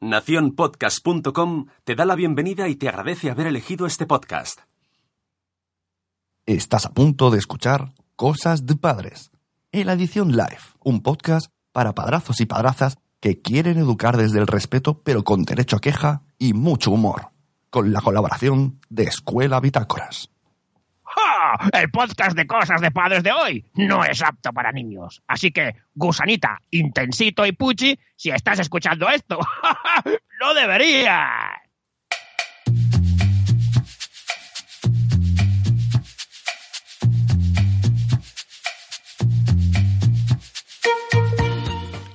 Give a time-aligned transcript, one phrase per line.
[0.00, 4.60] Naciónpodcast.com te da la bienvenida y te agradece haber elegido este podcast.
[6.44, 9.30] Estás a punto de escuchar Cosas de Padres,
[9.72, 14.46] en la edición live, un podcast para padrazos y padrazas que quieren educar desde el
[14.46, 17.30] respeto pero con derecho a queja y mucho humor,
[17.70, 20.30] con la colaboración de Escuela Bitácoras.
[21.72, 25.22] El podcast de cosas de padres de hoy no es apto para niños.
[25.26, 29.38] Así que, gusanita, intensito y puchi, si estás escuchando esto,
[30.40, 31.30] no deberías.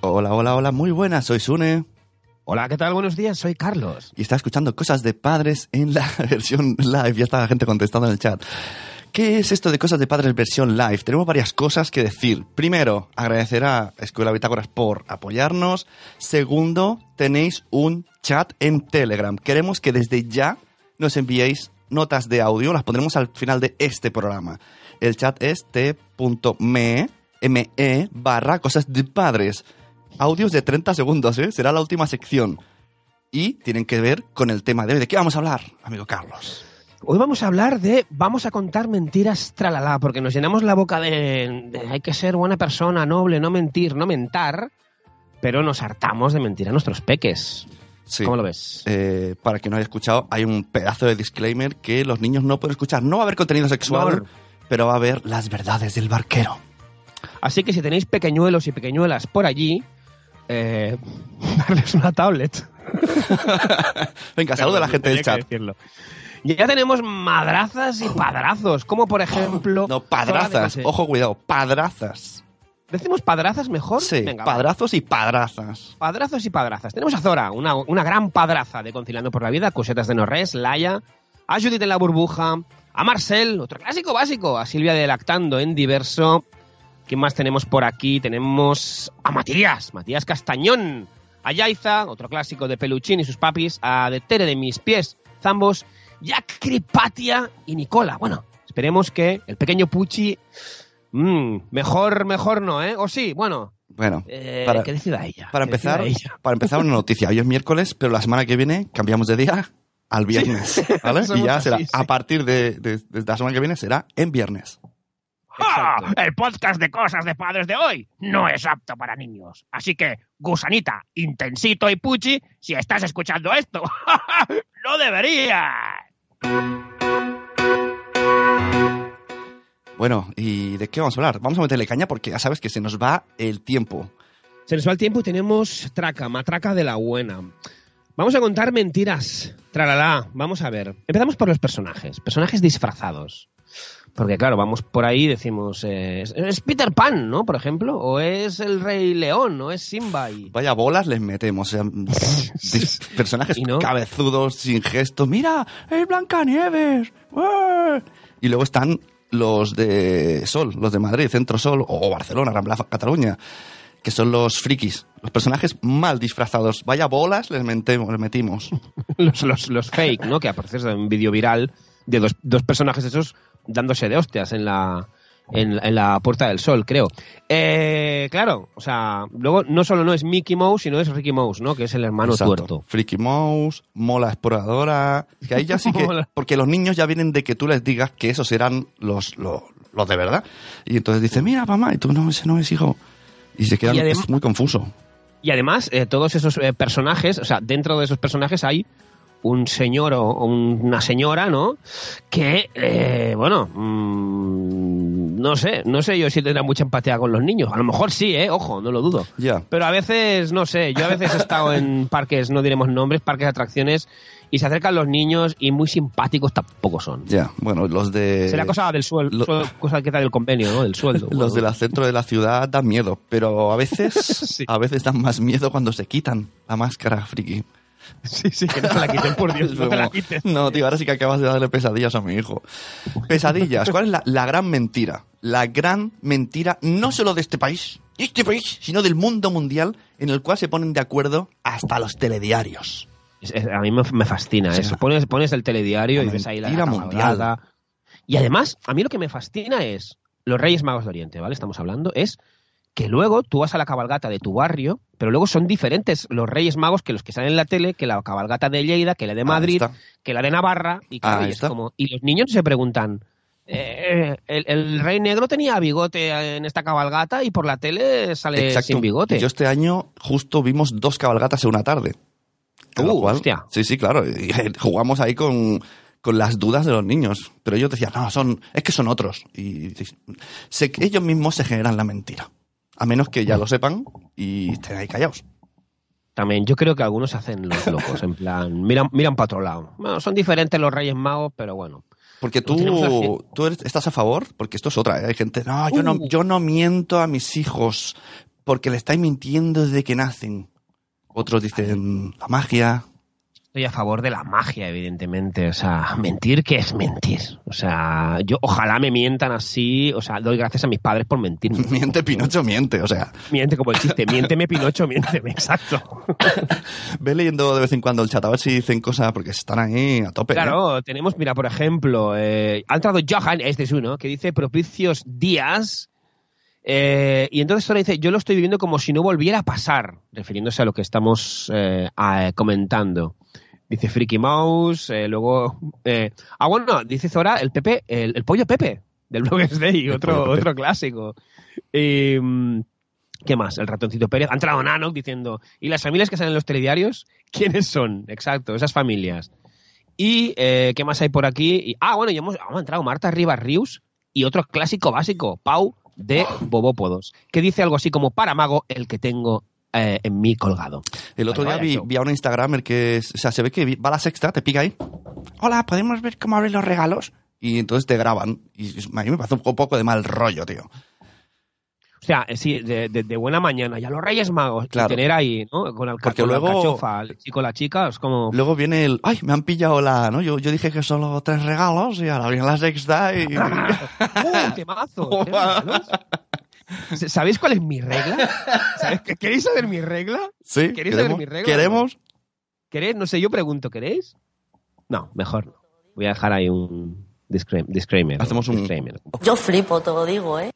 [0.03, 1.85] Hola, hola, hola, muy buenas, soy Sune
[2.43, 2.93] Hola, ¿qué tal?
[2.93, 4.11] Buenos días, soy Carlos.
[4.15, 8.07] y está escuchando Cosas de Padres en la versión live, ya está la gente contestando
[8.07, 8.43] en el chat.
[9.11, 10.99] ¿Qué es esto de Cosas de Padres versión live?
[10.99, 12.45] Tenemos varias cosas que decir.
[12.55, 15.85] Primero, agradecer a Escuela Bitácoras por apoyarnos.
[16.17, 19.35] Segundo, tenéis un chat en Telegram.
[19.35, 20.59] Queremos que desde ya
[20.97, 24.61] nos enviéis notas de audio, las pondremos al final de este programa.
[25.01, 27.09] El chat es t.me
[27.41, 29.65] me barra cosas de padres.
[30.19, 31.51] Audios de 30 segundos, ¿eh?
[31.51, 32.61] Será la última sección.
[33.29, 34.99] Y tienen que ver con el tema de hoy.
[34.99, 36.70] ¿De qué vamos a hablar, amigo Carlos?
[37.03, 40.99] Hoy vamos a hablar de vamos a contar mentiras tralala, porque nos llenamos la boca
[40.99, 44.71] de, de hay que ser buena persona, noble, no mentir, no mentar,
[45.41, 47.67] pero nos hartamos de mentir a nuestros peques.
[48.05, 48.23] Sí.
[48.23, 48.83] ¿Cómo lo ves?
[48.85, 52.59] Eh, para quien no haya escuchado, hay un pedazo de disclaimer que los niños no
[52.59, 53.01] pueden escuchar.
[53.01, 54.25] No va a haber contenido sexual, No.
[54.69, 56.57] pero va a haber las verdades del barquero.
[57.41, 59.83] Así que si tenéis pequeñuelos y pequeñuelas por allí,
[60.49, 60.97] eh,
[61.67, 62.67] darles una tablet.
[64.35, 65.45] Venga, saluda a la gente del chat.
[66.43, 69.85] Ya tenemos madrazas y padrazos, como por ejemplo...
[69.87, 70.77] No, padrazas.
[70.83, 72.43] Ojo, cuidado, padrazas.
[72.89, 74.01] ¿Decimos padrazas mejor?
[74.01, 74.53] Sí, Venga, va.
[74.53, 75.95] padrazos y padrazas.
[75.97, 76.93] Padrazos y padrazas.
[76.93, 80.55] Tenemos a Zora, una, una gran padraza de Conciliando por la Vida, Cosetas de Norres,
[80.55, 81.01] Laia,
[81.47, 82.55] a Judith en la burbuja,
[82.93, 86.43] a Marcel, otro clásico básico, a Silvia de Lactando en Diverso.
[87.07, 88.19] ¿Quién más tenemos por aquí?
[88.19, 91.07] Tenemos a Matías, Matías Castañón,
[91.43, 95.17] a Yaiza, otro clásico de Peluchín y sus papis, a De Tere de Mis Pies,
[95.41, 95.85] Zambos,
[96.31, 98.17] a Cripatia y Nicola.
[98.17, 100.37] Bueno, esperemos que el pequeño Puchi...
[101.11, 102.95] mm, mejor, mejor no, ¿eh?
[102.97, 105.49] O sí, bueno, Bueno, eh, Para- que decida ella.
[105.51, 106.37] para que empezar, ella.
[106.41, 107.27] para empezar una noticia.
[107.29, 109.69] Hoy es miércoles, pero la semana que viene cambiamos de día
[110.09, 111.21] al viernes, ¿vale?
[111.35, 111.85] Y ya así, será, sí.
[111.91, 114.79] a partir de, de- de la semana que viene será en viernes.
[115.59, 115.97] ¡Ah!
[116.17, 119.65] El podcast de cosas de padres de hoy no es apto para niños.
[119.71, 123.83] Así que, gusanita, intensito y puchi, si estás escuchando esto,
[124.85, 125.73] no deberías.
[130.01, 131.39] Bueno, ¿y de qué vamos a hablar?
[131.39, 134.09] Vamos a meterle caña porque ya sabes que se nos va el tiempo.
[134.65, 137.51] Se nos va el tiempo y tenemos traca, matraca de la buena.
[138.15, 139.53] Vamos a contar mentiras.
[139.71, 140.27] Tralala.
[140.33, 140.95] Vamos a ver.
[141.07, 142.19] Empezamos por los personajes.
[142.19, 143.49] Personajes disfrazados.
[144.13, 147.45] Porque claro, vamos por ahí y decimos, eh, es- Peter Pan, ¿no?
[147.45, 147.97] Por ejemplo.
[147.97, 150.29] O es el Rey León, o es Simba.
[150.29, 150.49] Y...
[150.49, 151.67] Vaya bolas les metemos.
[151.67, 151.83] o sea,
[153.17, 153.79] personajes no.
[153.79, 155.27] cabezudos, sin gestos.
[155.27, 155.65] ¡Mira!
[155.89, 157.13] ¡Es Blancanieves!
[158.41, 163.37] Y luego están los de Sol, los de Madrid, Centro Sol o Barcelona, Rambla, Cataluña,
[164.03, 165.05] que son los frikis.
[165.21, 166.83] Los personajes mal disfrazados.
[166.83, 168.71] Vaya bolas les, metemos, les metimos.
[169.17, 170.39] los, los, los fake, ¿no?
[170.39, 171.71] Que aparece en un vídeo viral
[172.05, 173.35] de dos, dos personajes esos
[173.67, 175.07] dándose de hostias en la,
[175.51, 177.07] en, en la Puerta del Sol, creo.
[177.49, 181.61] Eh, claro, o sea, luego no solo no es Mickey Mouse, sino es Ricky Mouse,
[181.61, 181.75] ¿no?
[181.75, 182.55] Que es el hermano Exacto.
[182.55, 182.83] tuerto.
[182.87, 185.27] Freaky Mouse, Mola Exploradora.
[185.47, 186.07] Que ahí ya sí que.
[186.33, 189.63] Porque los niños ya vienen de que tú les digas que esos eran los, los,
[189.93, 190.43] los de verdad.
[190.85, 192.95] Y entonces dice, mira, mamá, y tú no, ese no es hijo.
[193.57, 194.87] Y se quedan Y adem- es muy confuso.
[195.43, 198.85] Y además, eh, todos esos eh, personajes, o sea, dentro de esos personajes hay
[199.43, 201.77] un señor o, una señora, ¿no?
[202.29, 207.41] Que, eh, bueno, mm, no sé, no sé yo si tendrá mucha empatía con los
[207.43, 207.71] niños.
[207.73, 208.49] A lo mejor sí, ¿eh?
[208.49, 209.25] Ojo, no lo dudo.
[209.69, 213.21] Pero a veces, no sé, yo a veces he estado en parques, no diremos nombres,
[213.21, 214.07] parques de atracciones,
[214.51, 217.25] y se acercan los niños y muy simpáticos tampoco son.
[217.25, 218.49] Ya, bueno, los de.
[218.49, 219.45] Será cosa del sueldo,
[219.79, 220.83] cosa que da del convenio, ¿no?
[220.83, 221.29] Del sueldo.
[221.31, 224.13] Los del centro de la ciudad dan miedo, pero a veces,
[224.51, 224.65] Sí.
[224.67, 227.63] a veces dan más miedo cuando se quitan la máscara friki.
[228.23, 230.09] Sí, sí, que no te la quiten, por Dios, no te la.
[230.43, 232.61] No, tío, ahora sí que acabas de darle pesadillas a mi hijo.
[233.27, 233.89] Pesadillas.
[233.89, 235.25] ¿Cuál es la, la gran mentira?
[235.41, 239.97] La gran mentira, no solo de este país, de este país, sino del mundo mundial,
[240.19, 243.07] en el cual se ponen de acuerdo hasta los telediarios.
[243.41, 244.97] Es- es- a mí me, me fascina O sea, eso.
[244.97, 247.57] Pones, pones el telediario y la ves ahí la mentira mundial.
[248.27, 251.53] Y además, a mí lo que me fascina es los Reyes Magos de Oriente, ¿vale?
[251.53, 252.37] Estamos hablando, es
[252.93, 256.49] que luego tú vas a la cabalgata de tu barrio, pero luego son diferentes los
[256.49, 259.27] Reyes Magos que los que salen en la tele, que la cabalgata de Lleida, que
[259.27, 259.81] la de Madrid,
[260.23, 261.69] que la de Navarra, y, claro, y es está.
[261.69, 263.23] como, y los niños se preguntan,
[263.65, 268.67] eh, el, el Rey Negro tenía bigote en esta cabalgata y por la tele sale
[268.67, 268.87] Exacto.
[268.87, 269.39] sin bigote.
[269.39, 272.13] Yo este año justo vimos dos cabalgatas en una tarde.
[272.97, 273.63] Uh, cual- hostia.
[273.69, 274.27] Sí, sí, claro.
[274.27, 275.79] y, eh, jugamos ahí con,
[276.19, 277.53] con las dudas de los niños.
[277.63, 279.45] Pero ellos decían, no, son, es que son otros.
[279.53, 280.05] Y sí,
[280.67, 282.49] se- ellos mismos se generan la mentira.
[283.01, 284.05] A menos que ya lo sepan
[284.35, 285.43] y estén ahí callados.
[286.35, 289.93] También yo creo que algunos hacen los locos, en plan, miran, miran para otro lado.
[289.97, 292.03] Bueno, son diferentes los Reyes Magos, pero bueno.
[292.39, 292.75] Porque tú,
[293.53, 295.19] tú eres- estás a favor, porque esto es otra.
[295.21, 295.25] ¿eh?
[295.27, 296.27] Hay gente, no yo, no, Uh.
[296.29, 298.15] yo no miento a mis hijos
[298.63, 300.69] porque le estáis mintiendo desde que nacen.
[301.27, 303.05] Otros dicen, la magia.
[303.71, 305.69] Estoy a favor de la magia, evidentemente.
[305.69, 307.39] O sea, mentir, ¿qué es mentir?
[307.63, 310.11] O sea, yo ojalá me mientan así.
[310.13, 311.77] O sea, doy gracias a mis padres por mentirme.
[311.89, 313.01] Miente, Pinocho, miente.
[313.01, 314.25] O sea, Miente como el chiste.
[314.25, 315.51] Miénteme, Pinocho, miénteme.
[315.51, 316.03] Exacto.
[317.21, 319.79] ve leyendo de vez en cuando el chat a ver si dicen cosas porque están
[319.79, 320.51] ahí a tope.
[320.51, 320.55] ¿eh?
[320.55, 325.23] Claro, tenemos, mira, por ejemplo, eh, ha entrado Johan, este es uno, que dice propicios
[325.25, 326.09] días.
[326.83, 330.15] eh, y entonces ahora dice, yo lo estoy viviendo como si no volviera a pasar,
[330.33, 333.37] refiriéndose a lo que estamos eh, a- comentando.
[333.91, 335.77] Dice Freaky Mouse, eh, luego...
[336.05, 340.49] eh, ah, bueno, dice Zora, el Pepe, el, el pollo Pepe, del Bloggers Day, otro,
[340.49, 341.35] otro clásico.
[341.91, 342.81] Y, mm,
[343.45, 343.77] ¿Qué más?
[343.79, 344.47] El ratoncito Pérez.
[344.49, 347.25] Ha entrado Nano diciendo, ¿y las familias que salen en los telediarios?
[347.51, 348.23] ¿Quiénes son?
[348.29, 349.51] Exacto, esas familias.
[350.15, 351.75] Y, eh, ¿qué más hay por aquí?
[351.75, 355.95] Y- ah, bueno, ya hemos, hemos entrado Marta Rivas Rius y otro clásico básico, Pau
[356.15, 360.55] de Bobópodos, que dice algo así como, para mago, el que tengo eh, en mí
[360.55, 361.01] colgado.
[361.35, 363.95] El otro día vi, vi a un Instagramer que es- o sea, se ve que
[363.97, 364.95] va a la sexta, te pica ahí.
[365.59, 367.33] Hola, ¿podemos ver cómo abren los regalos?
[367.59, 368.59] Y entonces te graban.
[368.75, 370.83] Y a mí me parece un poco de mal rollo, tío.
[372.23, 375.09] O sea, eh, sí, de, de- de buena mañana, ya los Reyes Magos, y Claro.
[375.09, 375.91] tener ahí, ¿no?
[375.95, 378.51] Con, la, Porque con la luego- alcachofa, el chico, la chica, es como...
[378.53, 380.39] Luego viene el, ay, me han pillado la, ¿no?
[380.39, 383.45] Yo, yo dije que solo tres regalos y ahora viene la sexta y...
[383.57, 385.29] ¡Uh, temazo!
[385.45, 386.09] ¿Tres regalos?
[387.27, 388.49] ¿Sabéis cuál es mi regla?
[388.99, 390.39] ¿Sabéis- ¿Queréis saber mi regla?
[390.63, 391.37] sí, ¿Queréis saber queremos.
[391.39, 391.65] mi regla?
[391.65, 392.17] ¿Queremos?
[392.89, 393.15] ¿Queréis?
[393.15, 394.35] No sé, yo pregunto, ¿queréis?
[395.09, 395.73] No, mejor no.
[396.15, 398.41] Voy a dejar ahí un disclaimer.
[398.41, 399.19] Hacemos un- disclaimer.
[399.41, 400.71] Yo flipo, te lo digo, ¿eh?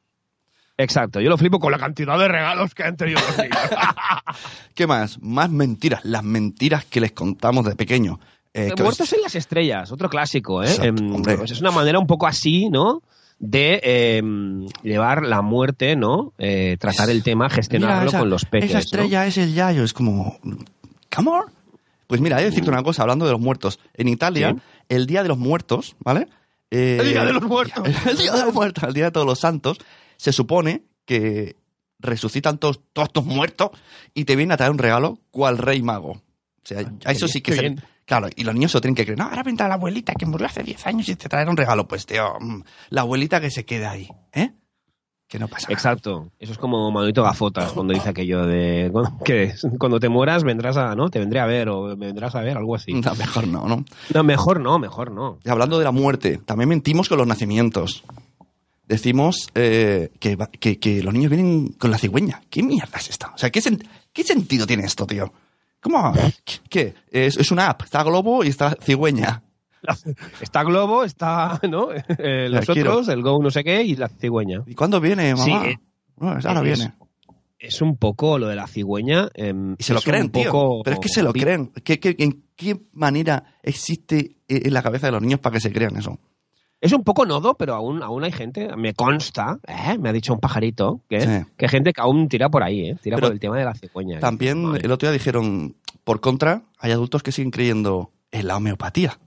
[0.78, 3.58] Exacto, yo lo flipo con la cantidad de regalos que han tenido los niños.
[4.76, 5.22] ¿Qué más?
[5.22, 6.04] Más mentiras.
[6.04, 8.20] Las mentiras que les contamos de pequeño.
[8.54, 10.68] Eh, Muertos en las estrellas, otro clásico, ¿eh?
[10.70, 11.38] Exacto, hombre.
[11.38, 13.02] pues es una manera un poco así, ¿no?
[13.38, 16.34] De em, llevar la muerte, ¿no?
[16.38, 18.70] Eh, tratar el tema, gestionarlo Mira, esa- con los peces.
[18.70, 18.84] Esa ¿no?
[18.84, 19.84] estrella es el Yayo.
[19.84, 20.40] Es como...
[21.14, 21.44] ¿Come on?
[22.08, 23.80] Pues mira, hay que decirte una cosa, hablando de los muertos.
[23.94, 24.62] En Italia, Sí.
[24.90, 26.28] el Día de los Muertos, ¿vale?
[26.72, 27.84] Eh, ¡El Día de los Muertos!
[28.08, 29.80] el Día de los Muertos, el Día de todos los santos,
[30.18, 31.56] se supone que
[32.00, 33.72] resucitan todos, todos tus muertos
[34.14, 36.12] y te vienen a traer un regalo cual rey mago.
[36.12, 36.22] O
[36.64, 37.76] sea, a eso sí que.
[38.06, 39.18] Claro, y los niños se lo tienen que creer.
[39.18, 41.88] No, ahora vendrá la abuelita que murió hace 10 años y te traerá un regalo.
[41.88, 42.62] Pues, tío, mm,
[42.92, 44.52] la abuelita que se quede ahí, ¿eh?
[45.28, 45.74] Que no pasa nada.
[45.74, 46.30] Exacto.
[46.38, 48.92] Eso es como Manolito Gafotas cuando dice aquello de
[49.26, 51.10] que cuando te mueras vendrás a, ¿no?
[51.10, 52.94] Te vendré a ver o me vendrás a ver, algo así.
[52.94, 53.84] No, mejor no, ¿no?
[54.14, 55.40] No, mejor no, mejor no.
[55.44, 58.04] Y hablando de la muerte, también mentimos con los nacimientos.
[58.88, 62.42] Decimos eh, que, que, que los niños vienen con la cigüeña.
[62.52, 63.32] ¿Qué mierda es esta?
[63.34, 65.34] O sea, ¿qué, sen- qué sentido tiene esto, tío?
[65.86, 66.14] ¿Cómo?
[66.44, 66.54] ¿Qué?
[66.68, 66.94] qué?
[67.12, 67.84] Es, es una app.
[67.84, 69.44] Está Globo y está cigüeña.
[70.42, 71.90] Está Globo, está, ¿no?
[72.18, 72.94] Eh, los quiero.
[72.94, 74.64] otros, el Go no sé qué y la cigüeña.
[74.66, 75.46] ¿Y cuándo viene, mamá?
[75.46, 75.78] Sí, eh,
[76.18, 76.94] No, es ahora es- viene.
[77.60, 79.30] Es un poco lo de la cigüeña.
[79.36, 80.52] em, Y se lo creen, tío.
[80.52, 81.72] poco- Pero es que se lo creen.
[81.84, 85.60] ¿Qué, qué- en qué manera existe eh, en la cabeza de los niños para que
[85.62, 86.18] se crean eso?
[86.86, 89.98] Es un poco nodo, pero aún, aún hay gente, me consta, ¿eh?
[89.98, 91.28] me ha dicho un pajarito, que, Sí.
[91.58, 92.98] que hay gente que aún tira por ahí, ¿eh?
[93.02, 94.20] tira Pero por el tema de la cigüeña.
[94.20, 94.82] También Madre.
[94.86, 99.18] el otro día dijeron, por contra, hay adultos que siguen creyendo en la homeopatía.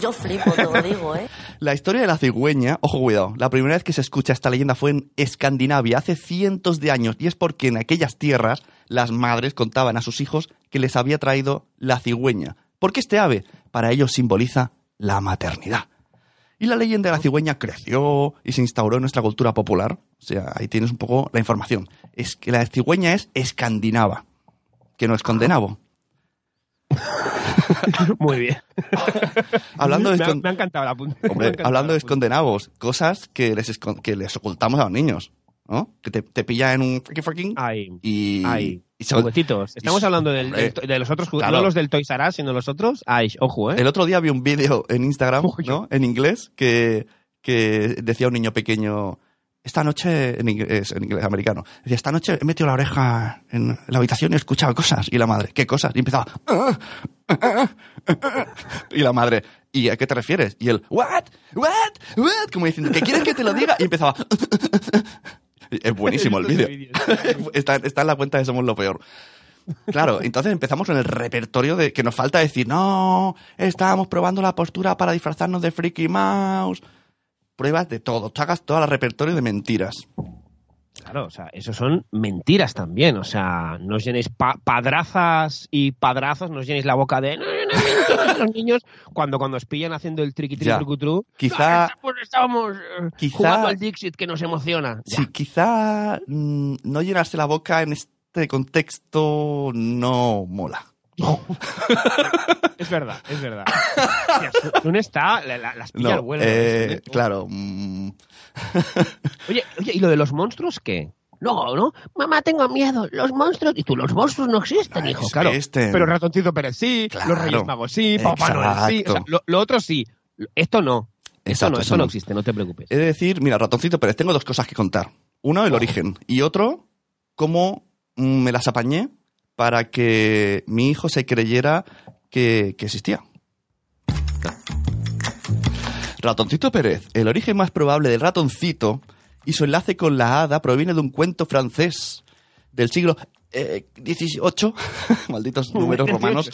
[0.00, 1.28] Yo flipo, te lo digo, ¿eh?
[1.60, 4.74] La historia de la cigüeña, ojo cuidado, la primera vez que se escucha esta leyenda
[4.74, 9.54] fue en Escandinavia hace cientos de años y es porque en aquellas tierras las madres
[9.54, 14.12] contaban a sus hijos que les había traído la cigüeña, porque este ave para ellos
[14.12, 15.84] simboliza la maternidad.
[16.60, 19.94] Y la leyenda de la cigüeña creció y se instauró en nuestra cultura popular.
[20.18, 21.88] O sea, ahí tienes un poco la información.
[22.14, 24.26] Es que la cigüeña es escandinava,
[24.96, 25.78] que no es condenavo.
[28.18, 28.56] Muy bien.
[29.78, 31.16] Hablando de me, ha, escon- me ha encantado la punta.
[31.28, 35.32] Hombre, encantado hablando la de escondenavos, cosas que les, que les ocultamos a los niños,
[35.68, 35.94] ¿no?
[36.02, 37.54] Que te, te pilla en un friki fucking
[38.02, 38.82] y, ay.
[39.00, 39.76] Y se- Juguetitos.
[39.76, 41.56] Estamos y- hablando del- del- de los otros juguetes, claro.
[41.62, 43.02] no los del Toys R Us, sino los otros.
[43.06, 43.76] Ay, ojo, ¿eh?
[43.78, 45.64] el otro día vi un vídeo en Instagram, Uy.
[45.66, 45.88] ¿no?
[45.90, 47.06] En inglés, que,
[47.42, 49.18] que decía un niño pequeño,
[49.64, 53.78] esta noche, en inglés, en inglés americano, decía, esta noche he metido la oreja en
[53.88, 55.06] la habitación y he escuchado cosas.
[55.10, 55.92] Y la madre, ¿qué cosas?
[55.94, 56.78] Y empezaba, "Ah,
[57.28, 57.68] ah, ah,
[58.06, 58.46] ah".
[58.90, 59.42] y la madre,
[59.72, 60.56] ¿y a qué te refieres?
[60.58, 61.24] Y él, ¿what?
[61.54, 61.68] ¿what?
[62.16, 62.50] ¿what?
[62.52, 63.76] Como diciendo, ¿qué quieres que te lo diga?
[63.78, 64.14] Y empezaba,
[65.82, 66.68] es buenísimo el vídeo.
[67.54, 69.00] está, está en la cuenta de Somos lo Peor.
[69.86, 74.54] Claro, entonces empezamos con el repertorio de que nos falta decir, no, estábamos probando la
[74.54, 76.82] postura para disfrazarnos de Freaky Mouse.
[77.56, 80.08] Pruebas de todo, tú hagas todo el repertorio de mentiras.
[81.04, 83.16] Claro, o sea, eso son mentiras también.
[83.16, 87.36] O sea, no os llenéis pa- padrazas y padrazos, no os llenéis la boca de
[87.36, 91.24] "No, no, no, mentiras", los niños cuando, cuando os pillan haciendo el triqui triqui trucutru.
[91.36, 95.00] Quizá, "Ah, pues estábamos eh, Quizá- jugando al Dixit que nos emociona.
[95.04, 95.16] Ya.
[95.16, 100.84] sí, quizá mm, no llenarse la boca en este contexto no mola.
[102.78, 103.64] Es verdad, es verdad.
[104.82, 106.42] Sun está, la- la- las pilla No, vuelo.
[106.44, 107.00] eh, ¿eh?
[107.12, 107.46] claro.
[107.48, 108.08] mm,
[109.48, 111.12] Oye, oye, ¿y lo de los monstruos qué?
[111.40, 113.08] No, no, mamá, tengo miedo.
[113.12, 113.74] Los monstruos.
[113.76, 115.24] Y tú, los monstruos no existen, hijo.
[115.26, 115.50] es Claro.
[115.50, 117.30] este- Pero Ratoncito Pérez sí, Claro.
[117.30, 118.74] los Reyes Magos sí, Papá Noel sí.
[118.74, 119.24] O sea, Exacto.
[119.26, 120.06] lo, lo otro sí.
[120.54, 121.08] Esto no.
[121.44, 122.86] Eso no existe, no te preocupes.
[122.90, 125.10] He de decir, mira, ratoncito Pérez, tengo dos cosas que contar.
[125.42, 126.18] Uno, el origen.
[126.26, 126.86] Y otro,
[127.34, 127.84] cómo
[128.16, 129.08] mm, me las apañé
[129.56, 131.84] para que mi hijo se creyera
[132.28, 133.22] que, que existía.
[136.18, 139.00] Ratoncito Pérez, el origen más probable del ratoncito
[139.44, 142.24] y su enlace con la hada proviene de un cuento francés
[142.72, 143.16] del siglo
[143.52, 144.72] eh, XVIII,
[145.28, 146.50] malditos números romanos,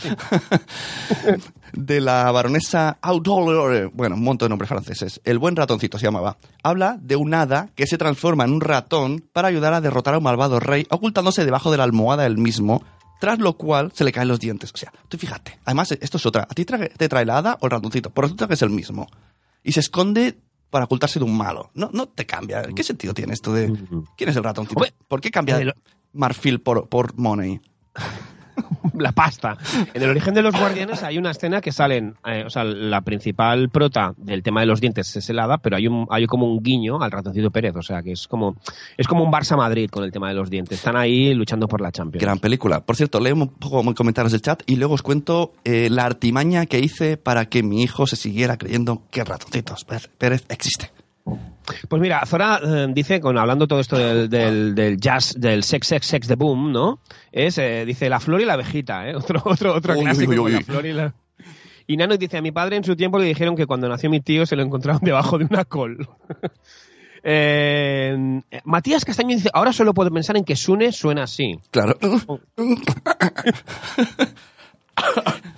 [1.72, 5.20] de la baronesa Audolore, bueno, un montón de nombres franceses.
[5.24, 6.38] El buen ratoncito se llamaba.
[6.62, 10.18] Habla de un hada que se transforma en un ratón para ayudar a derrotar a
[10.18, 12.82] un malvado rey, ocultándose debajo de la almohada del mismo,
[13.20, 14.72] tras lo cual se le caen los dientes.
[14.72, 15.58] O sea, tú fíjate.
[15.64, 16.46] Además, esto es otra.
[16.48, 18.10] ¿A ti te trae la hada o el ratoncito?
[18.10, 19.06] Pues resulta que es el mismo.
[19.62, 20.38] Y se esconde
[20.76, 21.70] para ocultarse de un malo.
[21.72, 22.62] No, no te cambia.
[22.64, 23.72] ¿Qué sentido tiene esto de
[24.14, 24.44] quién es el?
[24.44, 25.72] Hombre, ¿Por qué cambia eh,
[26.12, 27.62] marfil por, por money?
[28.94, 29.56] La pasta.
[29.92, 33.02] En el origen de los guardianes hay una escena que salen, eh, o sea, la
[33.02, 36.62] principal prota del tema de los dientes es el pero hay un, hay como un
[36.62, 38.56] guiño al ratoncito Pérez, o sea, que es como,
[38.96, 40.78] es como un Barça Madrid con el tema de los dientes.
[40.78, 42.22] Están ahí luchando por la Champions.
[42.22, 42.80] Gran película.
[42.80, 46.04] Por cierto, leo un poco en comentarios del chat y luego os cuento eh, la
[46.04, 50.90] artimaña que hice para que mi hijo se siguiera creyendo que Ratoncitos Pérez existe.
[51.88, 55.86] Pues mira, Zora eh, dice, con hablando todo esto del, del, del jazz, del sex,
[55.88, 57.00] sex, sex de boom, ¿no?
[57.32, 59.16] Es, eh, dice, la flor y la abejita, ¿eh?
[59.16, 61.14] Otro, otro, otro Uy, clásico uy, con uy, la flor y la...
[61.88, 64.20] Y Nano dice, a mi padre en su tiempo le dijeron que cuando nació mi
[64.20, 66.08] tío se lo encontraron debajo de una col.
[67.28, 71.58] Eh, Matías Castaño dice, ahora solo puedo pensar en que Sune suena así.
[71.72, 71.98] Claro.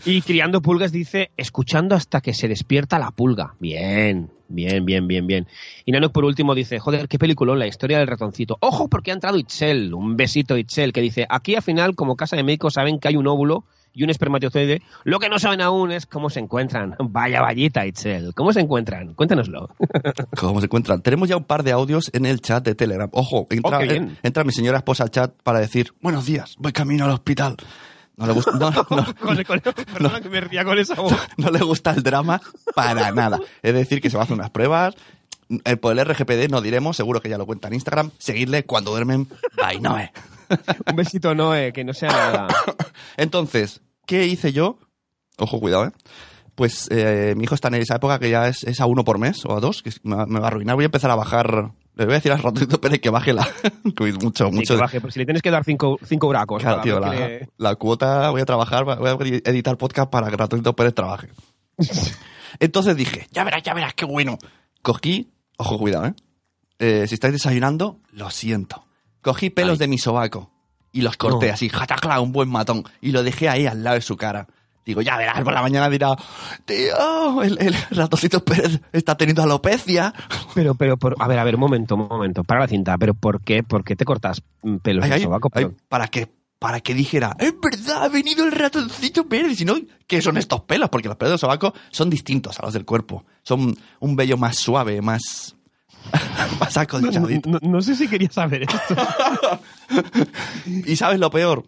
[0.07, 3.55] Y Criando Pulgas dice, escuchando hasta que se despierta la pulga.
[3.61, 5.47] Bien, bien, bien, bien, bien.
[5.85, 8.57] Y Nano por último dice, joder, qué peliculón, la historia del ratoncito.
[8.61, 12.37] Ojo porque ha entrado Itzel, un besito Itzel, que dice, aquí al final como casa
[12.37, 13.65] de médicos saben que hay un óvulo
[13.95, 14.83] y un espermatozoide.
[15.05, 16.95] Lo que no saben aún es cómo se encuentran.
[17.01, 19.15] Vaya vallita Itzel, ¿cómo se encuentran?
[19.15, 19.71] Cuéntanoslo.
[20.39, 21.03] ¿Cómo se encuentran?
[21.03, 23.09] Tenemos ya un par de audios en el chat de Telegram.
[23.13, 24.17] Ojo, entra, Oh, bien.
[24.23, 27.57] entra mi señora esposa al chat para decir, buenos días, voy camino al hospital.
[28.19, 28.85] No le gusta, no, no,
[29.21, 31.15] Con- con- perdona que me ría con esa voz.
[31.37, 32.41] no le gusta el drama
[32.75, 33.39] para nada.
[33.63, 34.95] Es decir, que se va a hacer unas pruebas.
[35.65, 38.11] El, por el RGPD no diremos, seguro que ya lo cuenta en Instagram.
[38.19, 39.29] Seguidle cuando duermen.
[39.57, 40.13] Bye, Noé.
[40.91, 42.49] Un besito Noé, que no sea nada.
[43.17, 44.79] Entonces, ¿qué hice yo?
[45.39, 45.93] Ojo, cuidado, ¿eh?
[46.55, 49.19] Pues eh, mi hijo está en esa época que ya es, es a uno por
[49.19, 50.75] mes o a dos, que es- me, va- me va a arruinar.
[50.75, 51.71] Voy a empezar a bajar.
[51.99, 53.47] Le voy a decir al ratito Pérez que baje la.
[54.23, 54.75] mucho, Sí, mucho.
[54.75, 56.63] que baje, pues si le tienes que dar cinco, cinco bracos.
[56.63, 59.17] Claro, tío, la, que le- la cuota, voy a trabajar, voy a
[59.51, 60.37] editar podcast para que
[60.75, 61.29] Pérez trabaje.
[62.61, 64.39] Entonces dije, ya verás, ya verás, qué bueno.
[64.81, 66.15] Cogí, ojo, cuidado, ¿eh?
[66.79, 68.85] Eh, si estáis desayunando, lo siento.
[69.21, 69.79] Cogí pelos Ay.
[69.79, 70.51] de mi sobaco
[70.93, 71.55] y los corté No.
[71.55, 74.47] así, jatacla, un buen matón, y lo dejé ahí al lado de su cara.
[74.89, 76.17] Digo, ya verás, por la mañana dirá,
[76.65, 80.15] tío, el, el ratoncito Pérez está teniendo alopecia.
[80.55, 83.13] Pero, pero, por, a ver, a ver, un momento, un momento, para la cinta, pero
[83.13, 83.63] ¿por qué?
[83.63, 84.43] ¿Por qué te cortas
[84.83, 85.51] pelos Ay, ay, sobaco?
[85.53, 89.53] ay, para que para que dijera, es verdad, ha venido el ratoncito Pérez.
[89.53, 89.75] Y si no,
[90.07, 90.89] ¿qué son estos pelos?
[90.89, 93.27] Porque los pelos del sobaco son distintos a los del cuerpo.
[93.43, 95.55] Son un vello más suave, más,
[96.59, 97.51] más no, acolchadito.
[97.51, 98.79] no- no sé si quería saber esto.
[100.67, 101.67] Y sabes lo peor,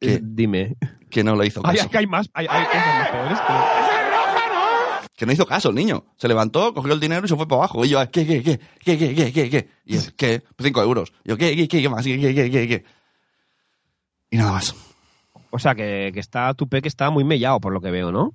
[0.00, 0.20] ¿Qué?
[0.22, 0.76] Dime.
[1.14, 1.88] Que no lo hizo Ay, caso.
[1.88, 3.38] acá hay más, hay, hay cosas más peores.
[3.40, 6.04] que- Que no hizo caso el niño.
[6.16, 7.84] Se levantó, cogió el dinero y se fue para abajo.
[7.84, 8.58] Y yo, ¿qué, qué, qué?
[8.80, 9.68] ¿Qué, qué, qué, qué, qué?
[9.84, 10.42] Y él, ¿qué?
[10.60, 11.12] Cinco euros.
[11.24, 12.04] Y yo, ¿qué, qué, qué, qué más?
[12.04, 12.84] ¿Qué, qué, qué, qué, qué?
[14.30, 14.74] Y nada más.
[15.50, 18.30] O sea, que, que está tu que está muy mellado, por lo que veo, ¿no?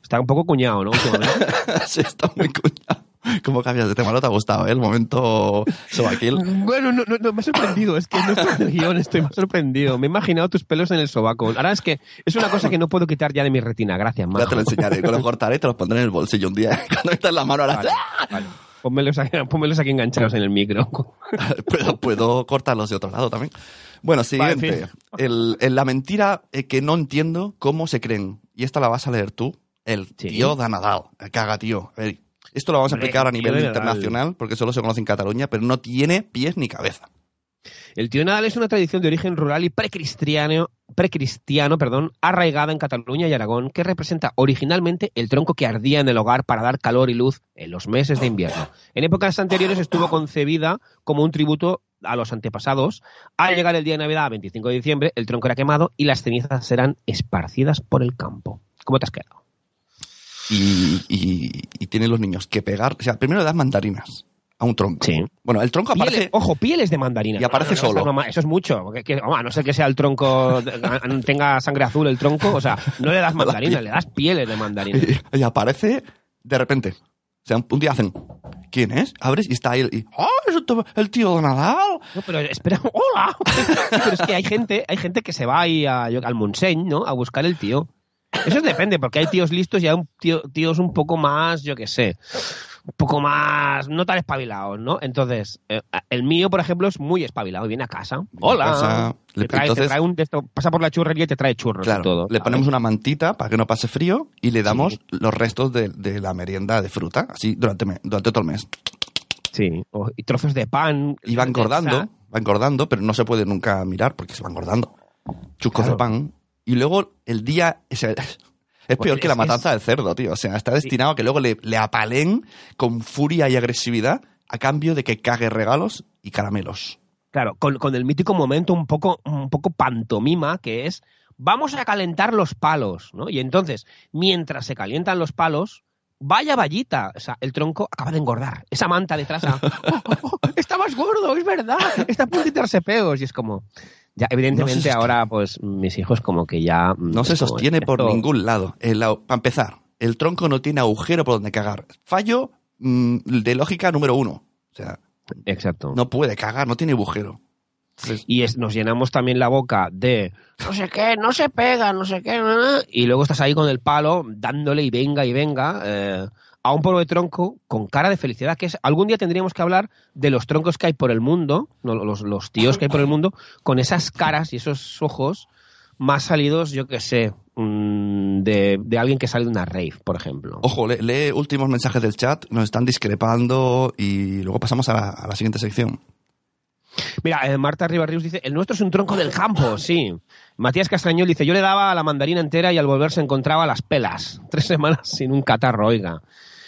[0.00, 0.92] Está un poco cuñado, ¿no?
[1.86, 2.99] Se está muy cuñado.
[3.44, 4.12] ¿Cómo cambias de tema?
[4.12, 4.72] No te ha gustado, ¿eh?
[4.72, 6.36] El momento sobaquil.
[6.64, 9.22] Bueno, no, no, no, me ha sorprendido, es que no estoy en el guion, estoy
[9.22, 9.98] más sorprendido.
[9.98, 11.48] Me he imaginado tus pelos en el sobaco.
[11.56, 14.26] Ahora es que es una cosa que no puedo quitar ya de mi retina, gracias,
[14.28, 14.48] Ya Majo.
[14.48, 16.80] te lo enseñaré, te lo cortaré y te lo pondré en el bolsillo un día.
[16.88, 17.76] Cuando metas la mano ahora.
[17.76, 17.90] Vale,
[18.30, 18.46] vale.
[18.82, 20.88] Pónmelos aquí, pónmelos aquí enganchados en el micro.
[21.66, 23.50] puedo, puedo cortarlos de otro lado también.
[24.02, 24.70] Bueno, siguiente.
[24.70, 28.40] Vale, en el, el- la mentira eh, que no entiendo cómo se creen.
[28.54, 29.54] Y esta la vas a leer tú.
[29.84, 30.14] El Sí.
[30.28, 30.56] tío.
[31.18, 31.92] El caga, tío.
[31.96, 32.18] A ver,
[32.52, 33.68] esto lo vamos a Hombre, explicar a nivel Nadal.
[33.68, 37.08] internacional porque solo se conoce en Cataluña, pero no tiene pies ni cabeza.
[37.94, 42.78] El tío Nadal es una tradición de origen rural y precristiano, precristiano perdón, arraigada en
[42.78, 46.78] Cataluña y Aragón, que representa originalmente el tronco que ardía en el hogar para dar
[46.78, 48.68] calor y luz en los meses de invierno.
[48.94, 53.02] En épocas anteriores estuvo concebida como un tributo a los antepasados.
[53.36, 56.22] Al llegar el día de Navidad, 25 de diciembre, el tronco era quemado y las
[56.22, 58.60] cenizas serán esparcidas por el campo.
[58.84, 59.39] ¿Cómo te has quedado?
[60.50, 62.96] Y, y, y tienen los niños que pegar.
[62.98, 64.26] O sea, primero das mandarinas
[64.58, 65.06] a un tronco.
[65.06, 65.24] Sí.
[65.42, 66.16] Bueno, el tronco aparece.
[66.16, 67.40] Pieles- ojo, pieles de mandarina.
[67.40, 68.22] Y aparece No, no, no, solo.
[68.22, 68.80] eso es mucho.
[68.82, 70.60] porque- que- vamos, a no ser que sea el tronco,
[71.24, 74.56] tenga sangre azul el tronco, o sea, no le das mandarina, le das pieles de
[74.56, 74.98] mandarina.
[74.98, 76.02] Y, y aparece
[76.42, 76.94] de repente.
[77.42, 78.12] O sea, un día hacen.
[78.70, 79.14] ¿Quién es?
[79.20, 79.88] Abres y está ahí.
[79.90, 80.54] Y, ¡Oh, es
[80.96, 81.98] el tío de Nadal!
[82.14, 83.36] No, pero espera, ¡hola!
[83.90, 87.04] pero es que hay gente, hay gente que se va ahí a- al Montseny, ¿no?
[87.06, 87.88] A buscar el tío.
[88.46, 91.74] Eso depende, porque hay tíos listos y hay un tío- tíos un poco más, yo
[91.74, 92.16] qué sé,
[92.86, 94.98] un poco más, no tan espabilados, ¿no?
[95.02, 98.22] Entonces, eh, el mío, por ejemplo, es muy espabilado y viene a casa.
[98.40, 98.64] ¡Hola!
[98.66, 101.54] casa, te le- trae, te trae un esto, pasa por la churrería y te trae
[101.54, 102.22] churros Claro, y todo.
[102.30, 102.42] le ¿sabes?
[102.44, 106.20] ponemos una mantita para que no pase frío y le damos los restos de, de
[106.20, 108.66] la merienda de fruta, así durante, durante todo el mes.
[109.52, 111.16] Sí, o- y trozos de pan.
[111.24, 114.94] Y va engordando, va engordando, pero no se puede nunca mirar porque se va engordando.
[115.58, 115.90] Chuscos Claro.
[115.92, 116.32] de pan.
[116.70, 117.82] Y luego el día...
[117.90, 118.38] o sea, es
[118.86, 120.34] Pues peor que la matanza del cerdo, tío.
[120.34, 122.46] O sea, está destinado a que luego le, le apalen
[122.76, 127.00] con furia y agresividad a cambio de que cague regalos y caramelos.
[127.32, 131.02] Claro, con, con el mítico momento un poco, un poco pantomima que es
[131.36, 133.28] vamos a calentar los palos, ¿no?
[133.28, 135.82] Y entonces, mientras se calientan los palos,
[136.20, 138.64] vaya vallita, o sea, el tronco acaba de engordar.
[138.70, 139.58] Esa manta detrás, ah,
[139.92, 143.20] oh, oh, oh, está más gordo, es verdad, está a punto de peos.
[143.20, 143.64] Y es como,
[144.20, 146.94] ya, evidentemente No ahora, pues, mis hijos como que ya...
[146.96, 148.74] mm, No se sostiene por esto- ningún lado.
[148.78, 151.86] para empezar, el tronco no tiene agujero por donde cagar.
[152.04, 154.44] Fallo mm, de lógica número uno.
[154.72, 154.98] O sea,
[155.46, 155.92] Exacto.
[155.96, 157.40] no puede cagar, no tiene agujero.
[157.96, 160.32] Entonces, y es- nos llenamos también la boca de
[160.64, 163.52] no sé qué, no se pega, no sé qué, na, na", y luego estás ahí
[163.54, 166.26] con el palo dándole y venga y venga eh,
[166.62, 169.90] a un de tronco con cara de felicidad, que es algún día tendríamos que hablar
[170.14, 173.00] de los troncos que hay por el mundo, no, los, los tíos que hay por
[173.00, 175.48] el mundo, con esas caras y esos ojos
[175.96, 180.16] más salidos, yo que sé, mm, de, de alguien que sale de una rave, por
[180.16, 180.60] ejemplo.
[180.62, 185.10] ojo, lee, lee últimos mensajes del chat, nos están discrepando y luego pasamos a la,
[185.10, 186.00] a la siguiente sección.
[187.22, 190.12] Mira, eh, Marta Ribarrius dice, el nuestro es un tronco del campo, sí.
[190.56, 193.66] Matías Castañol dice, yo le daba a la mandarina entera y al volver se encontraba
[193.66, 194.40] las pelas.
[194.50, 196.22] Tres semanas sin un catarro, oiga.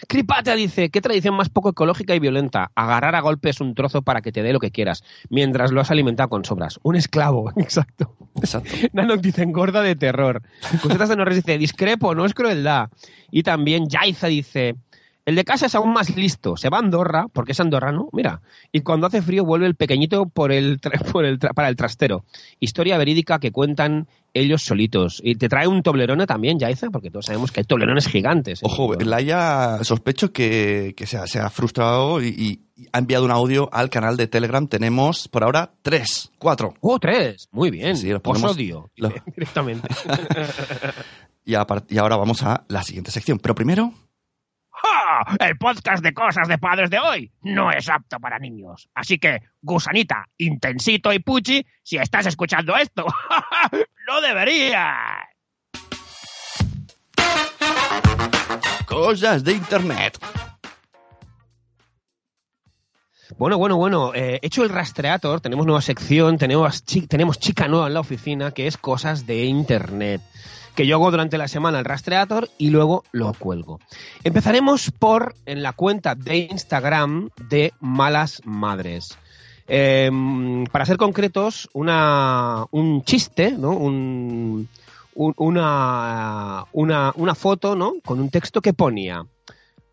[0.08, 2.70] Cripatia dice, qué tradición más poco ecológica y violenta.
[2.74, 5.90] Agarrar a golpes un trozo para que te dé lo que quieras, mientras lo has
[5.90, 6.80] alimentado con sobras.
[6.82, 8.16] Un esclavo, exacto.
[8.36, 8.70] Exacto.
[8.92, 10.42] Nanok dice, engorda de terror.
[10.82, 12.88] Cosetas de Norres dice, discrepo, no es crueldad.
[13.30, 14.76] Y también Yaiza dice,
[15.24, 16.56] el de casa es aún más listo.
[16.56, 18.40] Se va a Andorra, porque es andorrano, mira.
[18.72, 20.80] Y cuando hace frío vuelve el pequeñito por el,
[21.12, 22.24] por para el trastero.
[22.60, 25.20] Historia verídica que cuentan ellos solitos.
[25.22, 28.62] Y te trae un toblerone también, Yaiza, porque todos sabemos que hay toblerones gigantes.
[28.62, 28.94] en Ojo.
[28.94, 32.60] Laia sospecho que, que se, ha, se ha frustrado y, y
[32.92, 34.66] ha enviado un audio al canal de Telegram.
[34.66, 36.74] Tenemos por ahora tres, cuatro.
[36.80, 37.48] Oh, tres.
[37.52, 37.96] Muy bien.
[37.96, 38.90] Sí, los Os odio.
[38.96, 39.86] lo- Directamente.
[41.44, 43.38] Y, a par- y ahora vamos a la siguiente sección.
[43.38, 43.92] Pero primero,
[44.82, 45.36] ¡Ja!
[45.46, 48.88] El podcast de cosas de padres de hoy no es apto para niños.
[48.94, 53.06] Así que, gusanita, intensito y puchi, si estás escuchando esto,
[54.08, 54.96] no deberías.
[58.86, 60.18] cosas de Internet.
[63.38, 64.12] Bueno, bueno, bueno.
[64.14, 68.50] eh, hecho el rastreator, tenemos nueva sección, tenemos, chi- tenemos chica nueva en la oficina,
[68.52, 70.20] que es cosas de Internet.
[70.74, 73.78] Que yo hago durante la semana el rastreator y luego lo cuelgo.
[74.24, 79.18] Empezaremos por en la cuenta de Instagram de Malas Madres.
[79.68, 80.10] Eh,
[80.72, 83.70] para ser concretos, una, un chiste, ¿no?
[83.70, 84.68] Un,
[85.14, 87.94] un- una, una, una foto, ¿no?
[88.04, 89.24] Con un texto que ponía.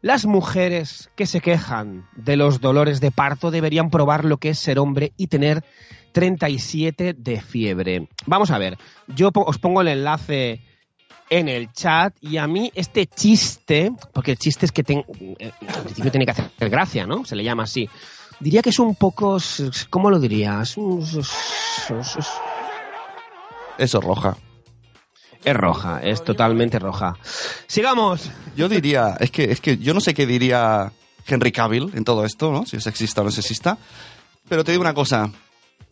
[0.02, 4.60] Las mujeres que se quejan de los dolores de parto deberían probar lo que es
[4.60, 5.64] ser hombre y tener
[6.14, 8.08] 37 de fiebre.
[8.26, 10.62] Vamos a ver, yo os pongo el enlace
[11.30, 15.04] en el chat y a mí este chiste, porque el chiste es que ten-
[15.68, 17.26] al principio tiene que hacer gracia, ¿no?
[17.26, 17.88] Se le llama así.
[18.40, 19.38] Diría que es un poco,
[19.90, 20.78] ¿cómo lo dirías?
[20.78, 21.20] S-
[23.78, 24.38] Eso es roja.
[25.44, 27.16] Es roja, es totalmente roja.
[27.68, 28.30] Sigamos.
[28.56, 30.92] Yo diría, es que, es que yo no sé qué diría
[31.26, 32.66] Henry Cavill en todo esto, ¿no?
[32.66, 33.78] Si es sexista o no sexista.
[34.48, 35.32] Pero te digo una cosa,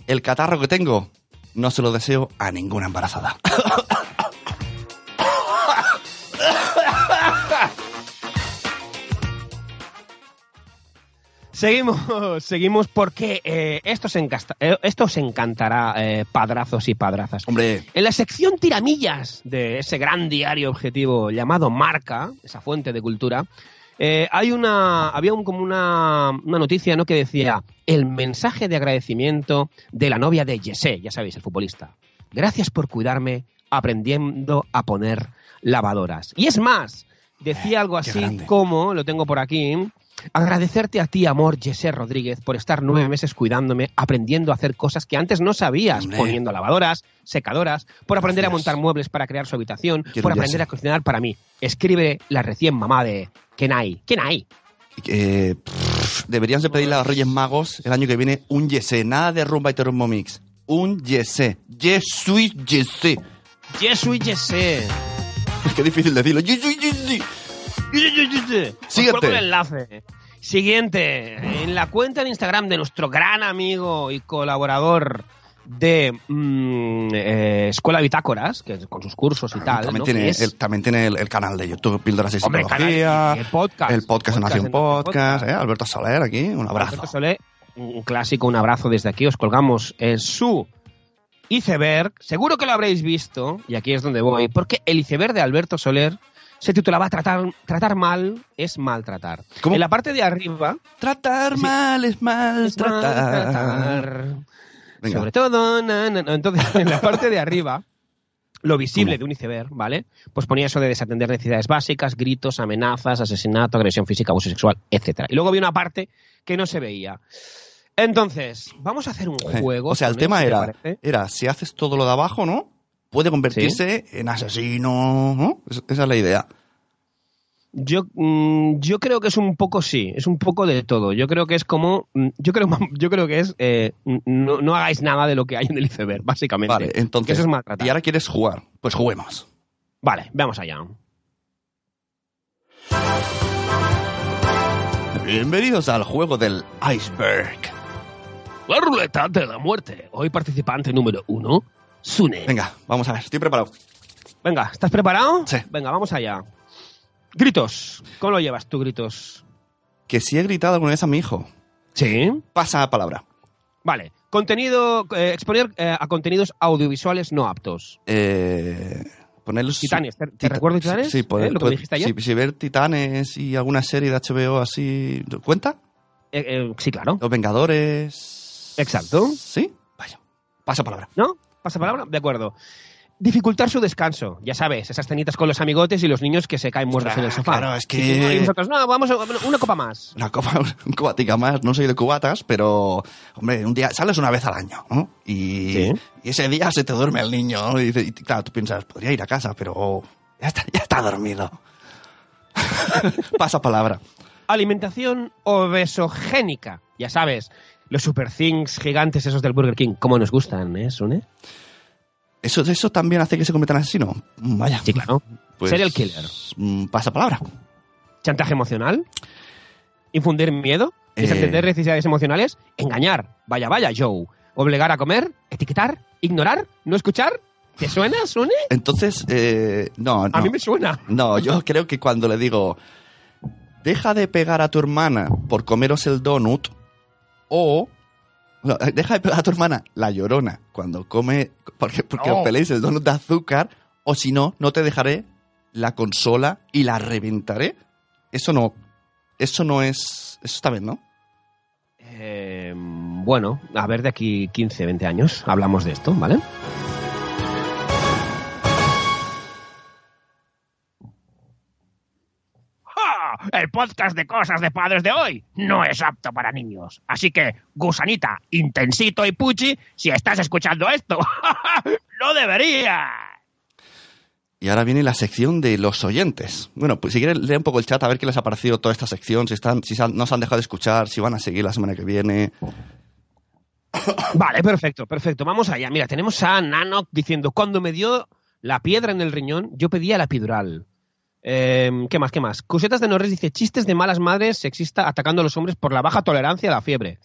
[0.08, 1.10] el catarro que tengo
[1.54, 3.38] no se lo deseo a ninguna embarazada.
[11.58, 11.98] Seguimos,
[12.44, 17.48] seguimos porque eh, esto, se encasta- eh, esto os encantará, eh, padrazos y padrazas.
[17.48, 23.02] Hombre, En la sección tiramillas de ese gran diario objetivo llamado Marca, esa fuente de
[23.02, 23.44] cultura,
[24.32, 27.06] hay una, había un- como una, una noticia ¿no?
[27.06, 31.96] que decía el mensaje de agradecimiento de la novia de Jesse, ya sabéis, el futbolista.
[32.32, 35.30] Gracias por cuidarme aprendiendo a poner
[35.62, 36.34] lavadoras.
[36.38, 37.08] Y es más,
[37.40, 38.12] decía algo así
[38.46, 39.76] como, lo tengo por aquí,
[40.34, 45.06] agradecerte a ti, amor, Jesse Rodríguez, por estar nueve meses cuidándome, aprendiendo a hacer cosas
[45.06, 46.18] que antes no sabías, Hombre.
[46.18, 50.62] poniendo lavadoras, secadoras, por aprender a montar muebles para crear su habitación, Quiero por aprender
[50.62, 51.38] a cocinar para mí.
[51.62, 54.02] Escribe la recién mamá de Kenai.
[54.06, 54.46] Kenai.
[55.06, 59.04] eh, pff, deberíamos de pedirle a los Reyes Magos el año que viene un yesé,
[59.04, 60.42] nada de rumba y termo mix.
[60.66, 61.58] Un yesé.
[61.70, 63.18] Yesui yesé.
[63.80, 64.88] Jesús Jesse.
[65.66, 66.40] Es que difícil decirlo.
[66.40, 67.22] Yesui yesé.
[68.88, 69.28] Siguiente.
[69.28, 70.04] el enlace.
[70.40, 75.26] Siguiente, en la cuenta de Instagram de nuestro gran amigo y colaborador
[75.66, 79.84] de mm, eh, Escuela Bitácoras, que con sus cursos y tal.
[79.86, 80.04] también, ¿no?
[80.06, 83.06] tiene el, también tiene el, el canal de YouTube, Píldoras de Hombre, Psicología.
[83.08, 83.92] canal- el podcast.
[83.92, 85.46] el podcast, en Nación Podcast.
[85.46, 85.52] ¿eh?
[85.52, 86.92] Alberto Soler aquí, un abrazo.
[86.92, 87.38] Alberto Solé,
[87.76, 89.26] un clásico, un abrazo desde aquí.
[89.28, 90.66] Os colgamos en su
[91.50, 92.14] iceberg.
[92.20, 95.78] Seguro que lo habréis visto, y aquí es donde voy, porque el iceberg de Alberto
[95.78, 96.18] Soler
[96.60, 99.44] se titulaba Tratar, tratar mal es maltratar.
[99.62, 99.76] ¿Cómo?
[99.76, 101.62] En la parte de arriba Tratar Sí.
[101.62, 104.36] mal es es maltratar.
[105.02, 105.20] Venga.
[105.20, 106.34] Sobre todo, na, na, na.
[106.34, 107.84] entonces en la parte de arriba,
[108.64, 109.18] lo visible ¿Cómo?
[109.20, 110.06] de un iceberg, ¿vale?
[110.34, 115.28] Pues ponía eso de desatender necesidades básicas, gritos, amenazas, asesinato, agresión física, abuso sexual, etcétera.
[115.30, 116.10] Y luego había una parte
[116.44, 117.20] que no se veía.
[117.96, 119.90] Entonces, vamos a hacer un juego.
[119.90, 122.70] O sea, el tema era, era, si haces todo lo de abajo, ¿no?
[123.10, 125.62] Puede convertirse en asesino, ¿no?
[125.70, 126.48] Es- esa es la idea.
[127.74, 131.14] Yo, mm, yo creo que es un poco sí, es un poco de todo.
[131.14, 132.68] Yo creo que es como, mm, yo creo,
[133.00, 133.92] yo creo que es, eh,
[134.26, 136.74] no, no hagáis nada de lo que hay en el iceberg, básicamente.
[136.74, 137.34] Vale, entonces.
[137.34, 137.86] eso es maltratar.
[137.86, 138.64] Y ahora quieres jugar.
[138.82, 139.48] Pues juguemos.
[140.02, 140.80] Vale, vamos allá.
[145.26, 147.58] Bienvenidos al juego del iceberg.
[148.68, 150.08] La ruleta de la muerte.
[150.12, 151.64] Hoy participante número uno,
[152.02, 152.46] Sune.
[152.46, 153.72] Venga, vamos a ver, estoy preparado.
[154.44, 155.46] Venga, ¿estás preparado?
[155.46, 155.58] Sí.
[155.70, 156.44] Venga, vamos allá.
[157.34, 158.04] Gritos.
[158.20, 159.44] ¿Cómo lo llevas tú, gritos?
[160.08, 161.48] Que si he gritado alguna vez a mi hijo,
[161.94, 162.32] Sí.
[162.54, 163.26] pasa a palabra.
[163.84, 164.12] Vale.
[164.30, 168.00] Contenido, eh, exponer eh, a contenidos audiovisuales no aptos.
[168.06, 169.04] Eh,
[169.44, 169.80] ponerlos.
[169.80, 171.08] Titanes, ¿te, te recuerdo Titanes?
[171.12, 171.52] Sí, sí, poder- ¿Eh?
[171.54, 172.14] Lo que dijiste ayer.
[172.16, 175.24] Si, si ver Titanes y alguna serie de HBO así.
[175.44, 175.78] ¿Cuenta?
[176.78, 177.18] Sí, claro.
[177.20, 178.74] Los Vengadores.
[178.78, 179.28] Exacto.
[179.36, 179.74] ¿Sí?
[179.98, 180.20] Vaya.
[180.66, 181.10] Pasa palabra.
[181.16, 181.38] ¿No?
[181.68, 182.06] ¿Pasa palabra?
[182.08, 182.54] De acuerdo.
[183.20, 184.38] Dificultar su descanso.
[184.42, 187.26] Ya sabes, esas cenitas con los amigotes y los niños que se caen muertos en
[187.26, 187.58] el sofá.
[187.58, 190.14] Claro, es que- y vosotros, no, vamos a una copa más.
[190.16, 191.62] Una copa, un cubatica más.
[191.64, 193.04] No soy de cubatas, pero,
[193.36, 195.10] hombre, un día sales una vez al año, ¿no?
[195.26, 195.94] Y, Sí.
[196.24, 197.82] y ese día se te duerme el niño, ¿no?
[197.82, 200.04] Y, y claro, tú piensas, podría ir a casa, pero
[200.40, 201.52] ya está, ya está dormido.
[203.38, 204.00] Pasa palabra.
[204.48, 206.82] Alimentación obesogénica.
[207.00, 207.50] Ya sabes,
[207.90, 209.96] los super things gigantes esos del Burger King.
[210.00, 211.24] ¿Cómo nos gustan, eh, Sune?
[212.42, 214.16] ¿Eso, ¿Eso también hace que se convierta en asesino?
[214.38, 214.80] Mm, Vaya.
[214.84, 215.22] Sí, claro.
[215.58, 216.24] Pues, Serial killer.
[216.56, 217.40] mm, Pasa palabra.
[218.24, 219.04] Chantaje emocional.
[220.12, 220.94] Infundir miedo.
[221.16, 221.22] Eh.
[221.24, 222.58] Desatender necesidades emocionales.
[222.78, 223.36] Engañar.
[223.48, 224.26] Vaya, vaya, Joe.
[224.56, 225.32] Obligar a comer.
[225.50, 226.00] Etiquetar.
[226.22, 226.68] Ignorar.
[226.86, 227.40] No escuchar.
[227.78, 228.54] ¿Te suena, Sune?
[228.70, 230.38] Entonces, eh, no, no.
[230.38, 231.00] A mí me suena.
[231.08, 232.76] No, yo creo que cuando le digo,
[233.84, 236.70] deja de pegar a tu hermana por comeros el donut,
[237.50, 237.88] o
[238.64, 242.44] no, deja de pegar a tu hermana la llorona cuando come, porque, porque No.
[242.46, 243.70] el donut de azúcar,
[244.04, 245.26] o si no, no te dejaré
[245.74, 247.76] la consola y la reventaré.
[248.32, 248.74] Eso no,
[249.38, 251.00] eso no es, eso está bien, ¿no?
[252.00, 256.40] Eh, bueno, a ver, de aquí 15, 20 años hablamos de esto, ¿vale?
[263.52, 267.02] El podcast de cosas de padres de hoy no es apto para niños.
[267.08, 271.18] Así que, gusanita, intensito y puchi, si estás escuchando esto,
[272.20, 273.08] no debería.
[274.60, 276.72] Y ahora viene la sección de los oyentes.
[276.74, 278.80] Bueno, pues si quieren leer un poco el chat a ver qué les ha parecido
[278.80, 281.22] toda esta sección, si están, si se han- no se han dejado de escuchar, si
[281.22, 282.52] van a seguir la semana que viene.
[284.34, 285.46] Vale, perfecto, perfecto.
[285.46, 285.90] Vamos allá.
[285.90, 288.28] Mira, tenemos a Nanok diciendo, cuando me dio
[288.62, 290.86] la piedra en el riñón, yo pedía la epidural.
[291.44, 292.32] Eh, ¿Qué más?
[292.32, 292.62] ¿Qué más?
[292.62, 296.02] Cusetas de Norris dice, chistes de malas madres sexista atacando a los hombres por la
[296.02, 297.20] baja tolerancia a la fiebre.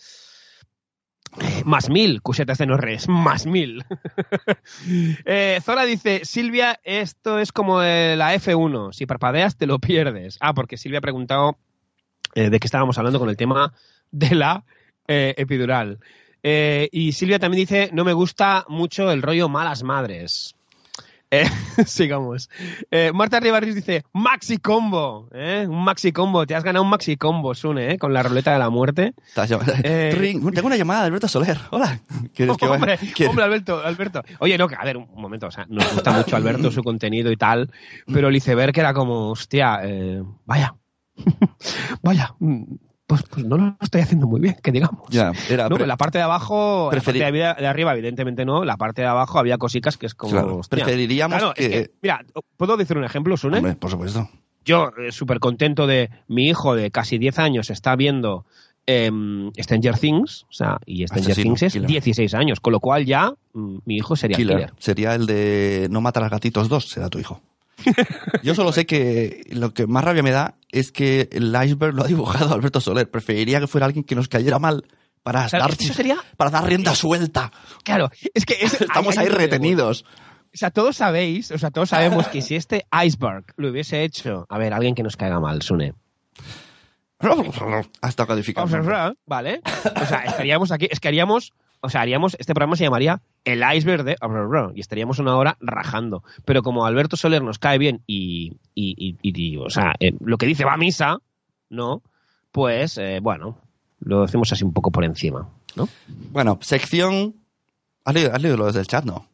[1.64, 3.84] Más mil, cusetas de Norris, más mil.
[5.24, 10.36] Eh, Zora dice, Silvia, esto es como eh, la F1, si parpadeas te lo pierdes.
[10.40, 11.58] Ah, porque Silvia ha preguntado
[12.34, 13.72] eh, de qué estábamos hablando con el tema
[14.10, 14.64] de la
[15.08, 16.00] eh, epidural.
[16.42, 20.56] Y Silvia también dice, no me gusta mucho el rollo malas madres.
[21.34, 21.46] Eh,
[21.86, 22.50] sigamos.
[22.90, 25.66] Eh, Marta Ribarris dice, maxi combo, ¿eh?
[25.66, 27.98] un maxi combo, te has ganado un maxi combo, Sune, ¿eh?
[27.98, 29.14] con la ruleta de la muerte.
[29.34, 31.56] Tengo una llamada de Alberto Soler.
[31.70, 32.00] Hola.
[32.34, 34.22] ¿Quieres que hombre, ¿Quieres- hombre, Alberto, Alberto.
[34.40, 37.32] Oye, no, que a ver, un momento, o sea, nos gusta mucho Alberto, su contenido
[37.32, 37.70] y tal,
[38.12, 39.80] pero el iceberg era como, hostia,
[40.44, 40.74] vaya,
[42.02, 42.34] vaya,
[43.16, 45.02] pues, pues no lo estoy haciendo muy bien, que digamos.
[45.10, 45.68] Ya, era.
[45.68, 49.08] No, la parte de abajo, la preferi- parte de, arriba, evidentemente no, la parte de
[49.08, 51.64] abajo había cositas que es como, claro, preferiríamos Claro, que.
[51.66, 52.24] es que, mira,
[52.56, 53.58] ¿puedo decir un ejemplo, Sune?
[53.58, 54.28] Hombre, por supuesto.
[54.64, 58.46] Yo, eh, súper contento de mi hijo de casi 10 años está viendo
[58.86, 61.88] em, Stranger Things, o sea, y Stranger Asesino, Things es killer.
[61.88, 64.56] 16 años, con lo cual ya mm, mi hijo sería Killer.
[64.56, 64.72] killer.
[64.78, 67.40] Sería el de No matar a gatitos 2, será tu hijo.
[68.42, 72.04] Yo solo sé que lo que más rabia me da es que el iceberg lo
[72.04, 73.10] ha dibujado Alberto Soler.
[73.10, 74.84] Preferiría que fuera alguien que nos cayera mal
[75.22, 77.52] para, Claro, dar, eso sería- para dar rienda suelta.
[77.84, 80.04] Claro, es que es- Estamos ahí retenidos.
[80.54, 84.44] O sea, todos sabéis, o sea, todos sabemos que si este iceberg lo hubiese hecho,
[84.50, 85.94] a ver, alguien que nos caiga mal, Sune.
[88.00, 88.66] Hasta calificado.
[89.26, 89.60] Vale.
[90.02, 93.62] O sea, estaríamos aquí, es que haríamos, o sea, haríamos, este programa se llamaría El
[93.74, 94.16] iceberg de
[94.74, 96.22] y estaríamos una hora rajando.
[96.44, 100.12] Pero como Alberto Soler nos cae bien y, y, y- y- y, o sea, eh,
[100.20, 101.18] lo que dice va a misa,
[101.68, 102.02] ¿no?
[102.52, 103.58] Pues, eh, bueno,
[104.00, 105.88] lo hacemos así un poco por encima, ¿no?
[106.30, 107.34] Bueno, sección.
[108.04, 109.04] ¿Has leído, has leído lo desde el chat?
[109.04, 109.28] No.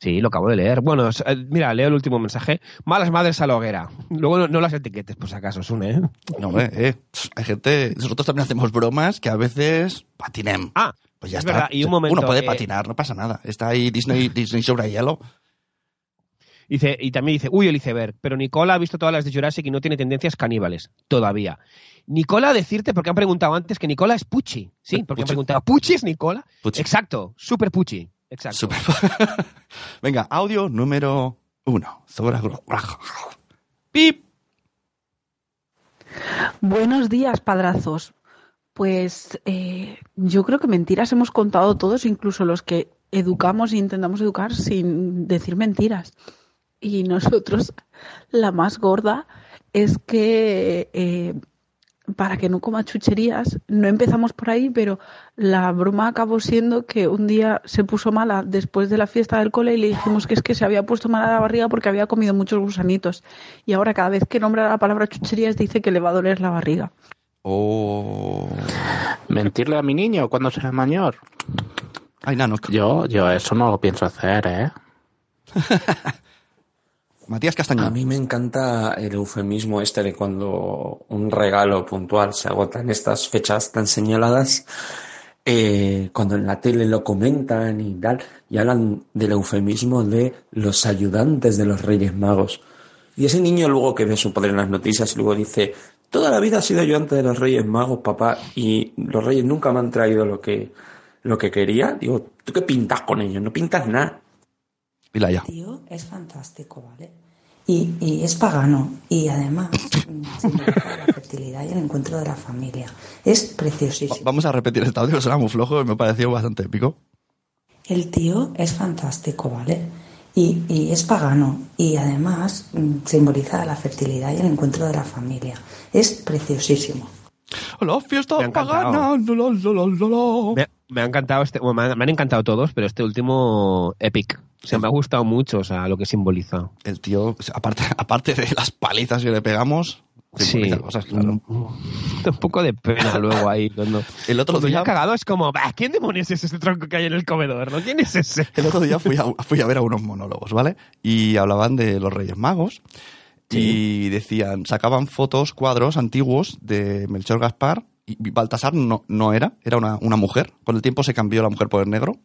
[0.00, 0.80] Sí, lo acabo de leer.
[0.80, 2.60] Bueno, eh, mira, leo el último mensaje.
[2.84, 3.88] Malas madres a la hoguera.
[4.10, 6.00] Luego no, no las etiquetes, por si acaso, Sune, ¿eh?
[6.38, 6.94] No, hombre, eh.
[7.34, 7.94] Hay gente.
[7.96, 10.70] Nosotros también hacemos bromas que a veces patinem.
[10.76, 11.52] Ah, Pues ya es está.
[11.52, 13.40] verdad, y un momento, Uno puede eh, patinar, no pasa nada.
[13.44, 15.18] Está ahí Disney, Disney sobre hielo.
[16.68, 19.64] Dice, y también dice, uy, el iceberg, pero Nicola ha visto todas las de Jurassic
[19.66, 21.58] y no tiene tendencias caníbales, todavía.
[22.06, 24.70] Nicola, decirte, porque han preguntado antes que Nicola es Pucci.
[24.82, 26.44] Sí, porque han preguntado, ¿Pucci es Nicola?
[26.62, 26.80] Pucci.
[26.80, 28.10] Exacto, super Pucci.
[28.30, 28.58] Exacto.
[28.58, 28.78] Super.
[30.02, 32.04] Venga, audio número uno.
[32.06, 32.38] Sobre-
[33.92, 34.24] Pip.
[36.60, 38.12] Buenos días, padrazos.
[38.78, 44.20] Pues eh, yo creo que mentiras hemos contado todos, incluso los que educamos e intentamos
[44.20, 46.12] educar sin decir mentiras.
[46.80, 47.74] Y nosotros,
[48.30, 49.26] la más gorda
[49.72, 51.34] es que eh,
[52.14, 55.00] para que no coma chucherías, no empezamos por ahí, pero
[55.34, 59.50] la broma acabó siendo que un día se puso mala después de la fiesta del
[59.50, 62.06] cole y le dijimos que es que se había puesto mala la barriga porque había
[62.06, 63.24] comido muchos gusanitos.
[63.66, 66.40] Y ahora cada vez que nombra la palabra chucherías dice que le va a doler
[66.40, 66.92] la barriga.
[67.42, 68.48] Oh.
[69.28, 71.16] Mentirle a mi niño cuando sea mayor.
[72.22, 72.56] Ay, nano.
[72.68, 74.70] Yo, yo eso no lo pienso hacer, ¿eh?
[77.28, 77.86] Matías Castañón.
[77.86, 82.88] A mí me encanta el eufemismo este de cuando un regalo puntual se agota en
[82.88, 84.64] estas fechas tan señaladas,
[85.44, 90.86] eh, cuando en la tele lo comentan y tal, y hablan del eufemismo de los
[90.86, 92.62] ayudantes de los Reyes Magos.
[93.14, 95.74] Y ese niño luego que ve a su padre en las noticias y luego dice,
[96.10, 99.72] toda la vida ha sido ayudante de los Reyes Magos, papá, y los Reyes nunca
[99.72, 100.72] me han traído lo que,
[101.22, 101.92] lo que quería.
[101.92, 103.42] Digo, ¿tú qué pintas con ellos?
[103.42, 104.20] No pintas nada.
[105.10, 105.42] Pilaya.
[105.46, 107.10] tío es fantástico, ¿vale?
[107.66, 109.70] Y, y es pagano y además
[110.44, 112.86] la fertilidad y el encuentro de la familia.
[113.24, 114.20] Es preciosísimo.
[114.22, 116.96] Vamos a repetir este audio, suena muy flojo y me pareció bastante épico.
[117.86, 119.82] El tío es fantástico, ¿vale?
[120.38, 125.02] Y, y es pagano y además mm, simboliza la fertilidad y el encuentro de la
[125.02, 125.56] familia.
[125.92, 127.08] Es preciosísimo.
[127.80, 129.16] Hola, fiesta Me pagana.
[129.16, 130.54] lo, lo, lo.
[130.54, 133.94] Me, me ha encantado este, bueno, me, han, me han encantado todos, pero este último
[133.98, 134.40] epic.
[134.62, 136.70] O sea, me ha gustado mucho, o sea, lo que simboliza.
[136.84, 140.04] El tío, aparte, aparte de las palizas que le pegamos,
[140.36, 141.40] Sí, cosas, claro.
[141.48, 143.70] un, poco de pena luego ahí.
[143.70, 146.58] Cuando, El otro cuando ya día, ha cagado es como, "Bah, ¿quién demonios es ese
[146.58, 147.72] tronco que hay en el comedor?
[147.72, 147.80] ¿no?
[147.80, 148.46] ¿Quién es ese?
[148.54, 150.76] el otro día fui, a, fui a ver a unos monólogos, ¿vale?
[151.02, 152.82] Y hablaban de los Reyes Magos
[153.50, 159.78] y decían, sacaban fotos, cuadros antiguos de Melchor Gaspar y Baltasar no, no era, era
[159.78, 160.52] una, una mujer.
[160.64, 162.16] Con el tiempo se cambió la mujer por el negro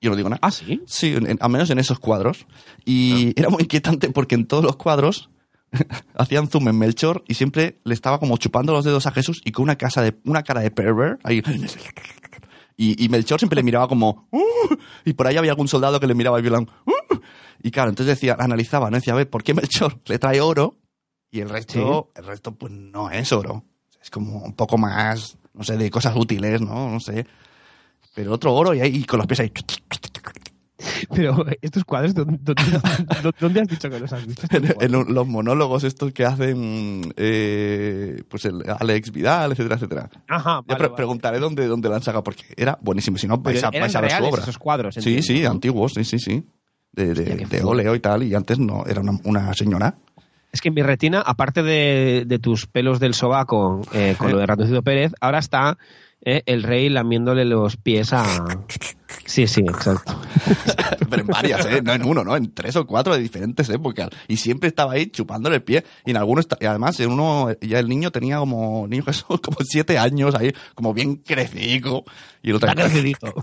[0.00, 0.40] Yo no digo nada.
[0.42, 0.80] ¿Ah, sí?
[0.86, 2.46] Sí, en- en- al menos en esos cuadros.
[2.86, 5.28] Y era muy inquietante porque en todos los cuadros
[6.14, 9.52] hacían zoom en Melchor y siempre le estaba como chupando los dedos a Jesús y
[9.52, 11.42] con una, casa de, una cara de pervert ahí.
[12.76, 14.26] Y, y Melchor siempre le miraba como...
[14.32, 16.68] "Uh", y por ahí había algún soldado que le miraba y violán.
[16.86, 17.16] "Uh".
[17.62, 18.96] y claro, entonces decía, analizaba, ¿no?
[18.96, 20.76] Decía, a ver, ¿por qué Melchor le trae oro
[21.30, 23.64] y el resto, el resto pues no es oro?
[24.02, 26.90] Es como un poco más, no sé, de cosas útiles, ¿no?
[26.90, 27.26] No sé.
[28.14, 29.52] Pero otro oro y ahí y con los pies ahí...
[31.14, 34.46] Pero estos cuadros, ¿dónde, dónde- dónde has dicho que los has visto?
[34.80, 40.10] en, los monólogos estos que hacen eh, pues el Alex Vidal, etcétera, etcétera.
[40.28, 40.96] Ajá, Ya vale, pre- vale.
[40.96, 43.18] preguntaré dónde, dónde la han sacado, porque era buenísimo.
[43.18, 44.42] Si no, vais a, vais a ver su obra.
[44.42, 45.50] esos cuadros, Sí, entiendo, sí, ¿no?
[45.50, 46.44] antiguos, sí, sí, sí.
[46.92, 49.96] De, de, Hostia, de óleo y tal, y antes no, era una, una señora.
[50.52, 54.38] Es que en mi retina, aparte de, de tus pelos del sobaco eh, con lo
[54.38, 55.76] de Ratoncito Pérez, ahora está
[56.24, 58.24] eh, el rey lamiéndole los pies a...
[59.26, 60.20] Sí, sí, exacto.
[61.10, 61.82] Pero en varias, ¿eh?
[61.82, 62.36] No en uno, ¿no?
[62.36, 64.08] En tres o cuatro de diferentes épocas.
[64.26, 65.84] Y siempre estaba ahí chupándole el pie.
[66.04, 69.58] Y en algunos, y además, en uno, ya el niño tenía como, niño Jesús, como
[69.62, 72.04] siete años ahí, como bien crecido.
[72.42, 73.34] Y el otro Está crecidito.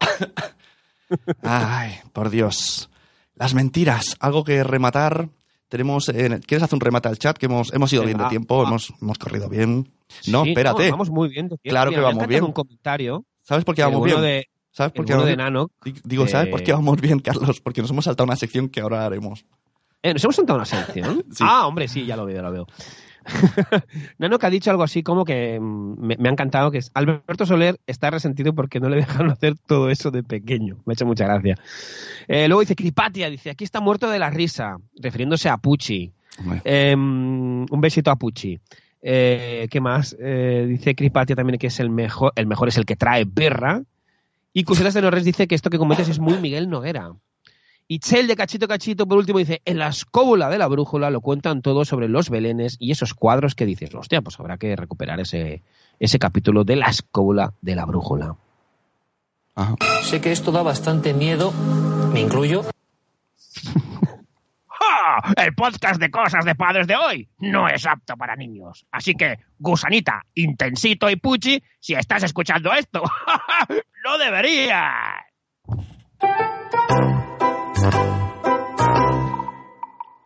[1.42, 2.90] Ay, por Dios.
[3.34, 5.30] Las mentiras, algo que rematar.
[5.70, 7.38] Tenemos, eh, ¿quieres hacer un remate al chat?
[7.38, 9.88] Que hemos, hemos ido bien de tiempo, hemos, hemos corrido bien.
[10.26, 10.90] No, Sí, espérate.
[10.90, 11.46] vamos muy bien.
[11.48, 11.70] de tiempo.
[11.70, 12.44] Claro que Mira, vamos bien.
[12.44, 13.24] un comentario.
[13.42, 14.20] ¿Sabes por qué vamos bien?
[14.20, 15.36] de, ¿Sabes por qué vamos de?
[15.36, 15.70] Nano.
[15.84, 17.60] Di- Digo, ¿sabes por qué eh, vamos bien, Carlos?
[17.60, 19.44] Porque nos hemos saltado una sección que ahora haremos.
[20.02, 21.24] Eh, ¿Nos hemos sentado una sección?
[21.30, 21.44] Sí.
[21.46, 22.66] Ah, hombre, sí, ya lo veo, ya lo veo.
[24.18, 26.90] Nano que ha dicho algo así como que mm, me, me ha encantado, que es
[26.94, 30.76] Alberto Soler está resentido porque no le dejaron hacer todo eso de pequeño.
[30.86, 31.56] Me ha hecho mucha gracia.
[32.28, 36.12] Eh, luego dice Cripatia, dice, aquí está muerto de la risa, refiriéndose a Pucci.
[36.64, 38.58] Eh, un besito a Pucci.
[39.02, 40.16] Eh, ¿Qué más?
[40.20, 43.82] Eh, dice Cripatia también que es el mejor, el mejor es el que trae perra.
[44.52, 47.12] Y Cusetas de Norres dice que esto que comentas es muy Miguel Noguera.
[47.92, 51.20] Y Chel de Cachito Cachito, por último, dice, en la escóbula de la brújula lo
[51.20, 55.18] cuentan todo sobre los belenes y esos cuadros que dices, hostia, pues habrá que recuperar
[55.18, 55.64] ese,
[55.98, 58.36] ese capítulo de la escóbula de la brújula.
[59.56, 59.74] Ajá.
[60.02, 61.52] Sé que esto da bastante miedo,
[62.12, 62.62] me incluyo.
[64.68, 65.34] ¡Ja!
[65.36, 68.86] El podcast de cosas de padres de hoy no es apto para niños.
[68.92, 73.02] Así que, gusanita, intensito y puchi, si estás escuchando esto,
[74.04, 75.24] no deberías.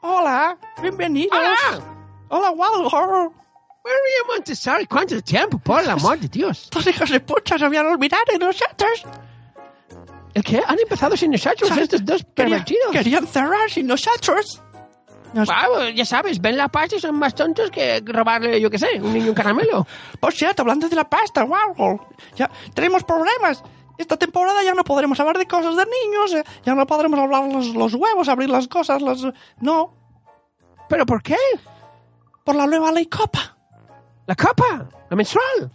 [0.03, 1.38] Hola, bienvenidos.
[1.38, 1.85] ¡Hola!
[2.29, 2.90] Hola, Waldo.
[2.90, 5.59] María Montessori, ¿cuánto tiempo?
[5.59, 6.64] Por el amor de Dios.
[6.64, 9.05] Estos hijos de pucha se habían olvidado de nosotros.
[10.35, 10.61] ¿El qué?
[10.67, 11.85] Han empezado sin nosotros ¿Sabes?
[11.85, 12.90] estos dos pervertidos.
[12.90, 14.61] querían cerrar sin nosotros.
[15.33, 18.79] Nos- Wow, ya sabes, ven la pasta y son más tontos que robarle, yo qué
[18.79, 19.87] sé, un niño un caramelo.
[20.19, 22.01] Por cierto, hablando de la pasta, wow,
[22.37, 23.62] ya tenemos problemas.
[23.98, 27.52] Esta temporada ya no podremos hablar de cosas de niños, eh, ya no podremos hablar
[27.52, 29.24] los, los huevos, abrir las cosas, las...
[29.61, 29.94] No,
[30.88, 31.37] ¿Pero por qué?
[32.44, 33.57] por la nueva ley COPA.
[34.26, 35.70] La capa, la mensual.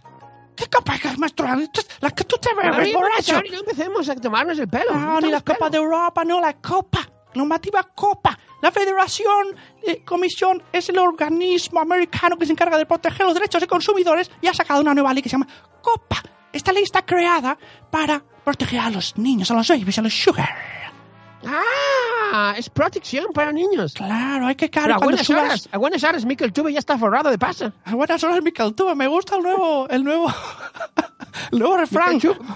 [0.56, 1.70] ¿Qué copa es menstrual?
[2.00, 3.40] La que tú te bebes, borracho.
[3.50, 4.92] No empecemos a tomarnos el pelo.
[4.94, 5.78] No, ni la Copa de.
[5.78, 6.98] Europa, no, la Copa.
[7.34, 8.38] Normativa Copa.
[8.60, 9.56] La Federación
[9.86, 14.30] eh, Comisión es el organismo americano que se encarga de proteger los derechos de consumidores
[14.42, 15.48] y ha sacado una nueva ley que se llama
[15.80, 16.22] Copa.
[16.52, 17.56] Esta ley está creada
[17.90, 20.48] para proteger a los niños, a los babies, a los sugar.
[21.46, 23.94] Ah, es protección para niños.
[23.94, 25.42] Claro, hay que claro a buenas subas...
[25.42, 27.72] horas, a buenas horas, Mikel Tube ya está forrado de pasa.
[27.84, 28.94] A buenas horas, Michael Tuba.
[28.94, 30.28] Me gusta el nuevo, el nuevo,
[31.52, 32.14] el nuevo refrán.
[32.14, 32.46] Mikel Tube.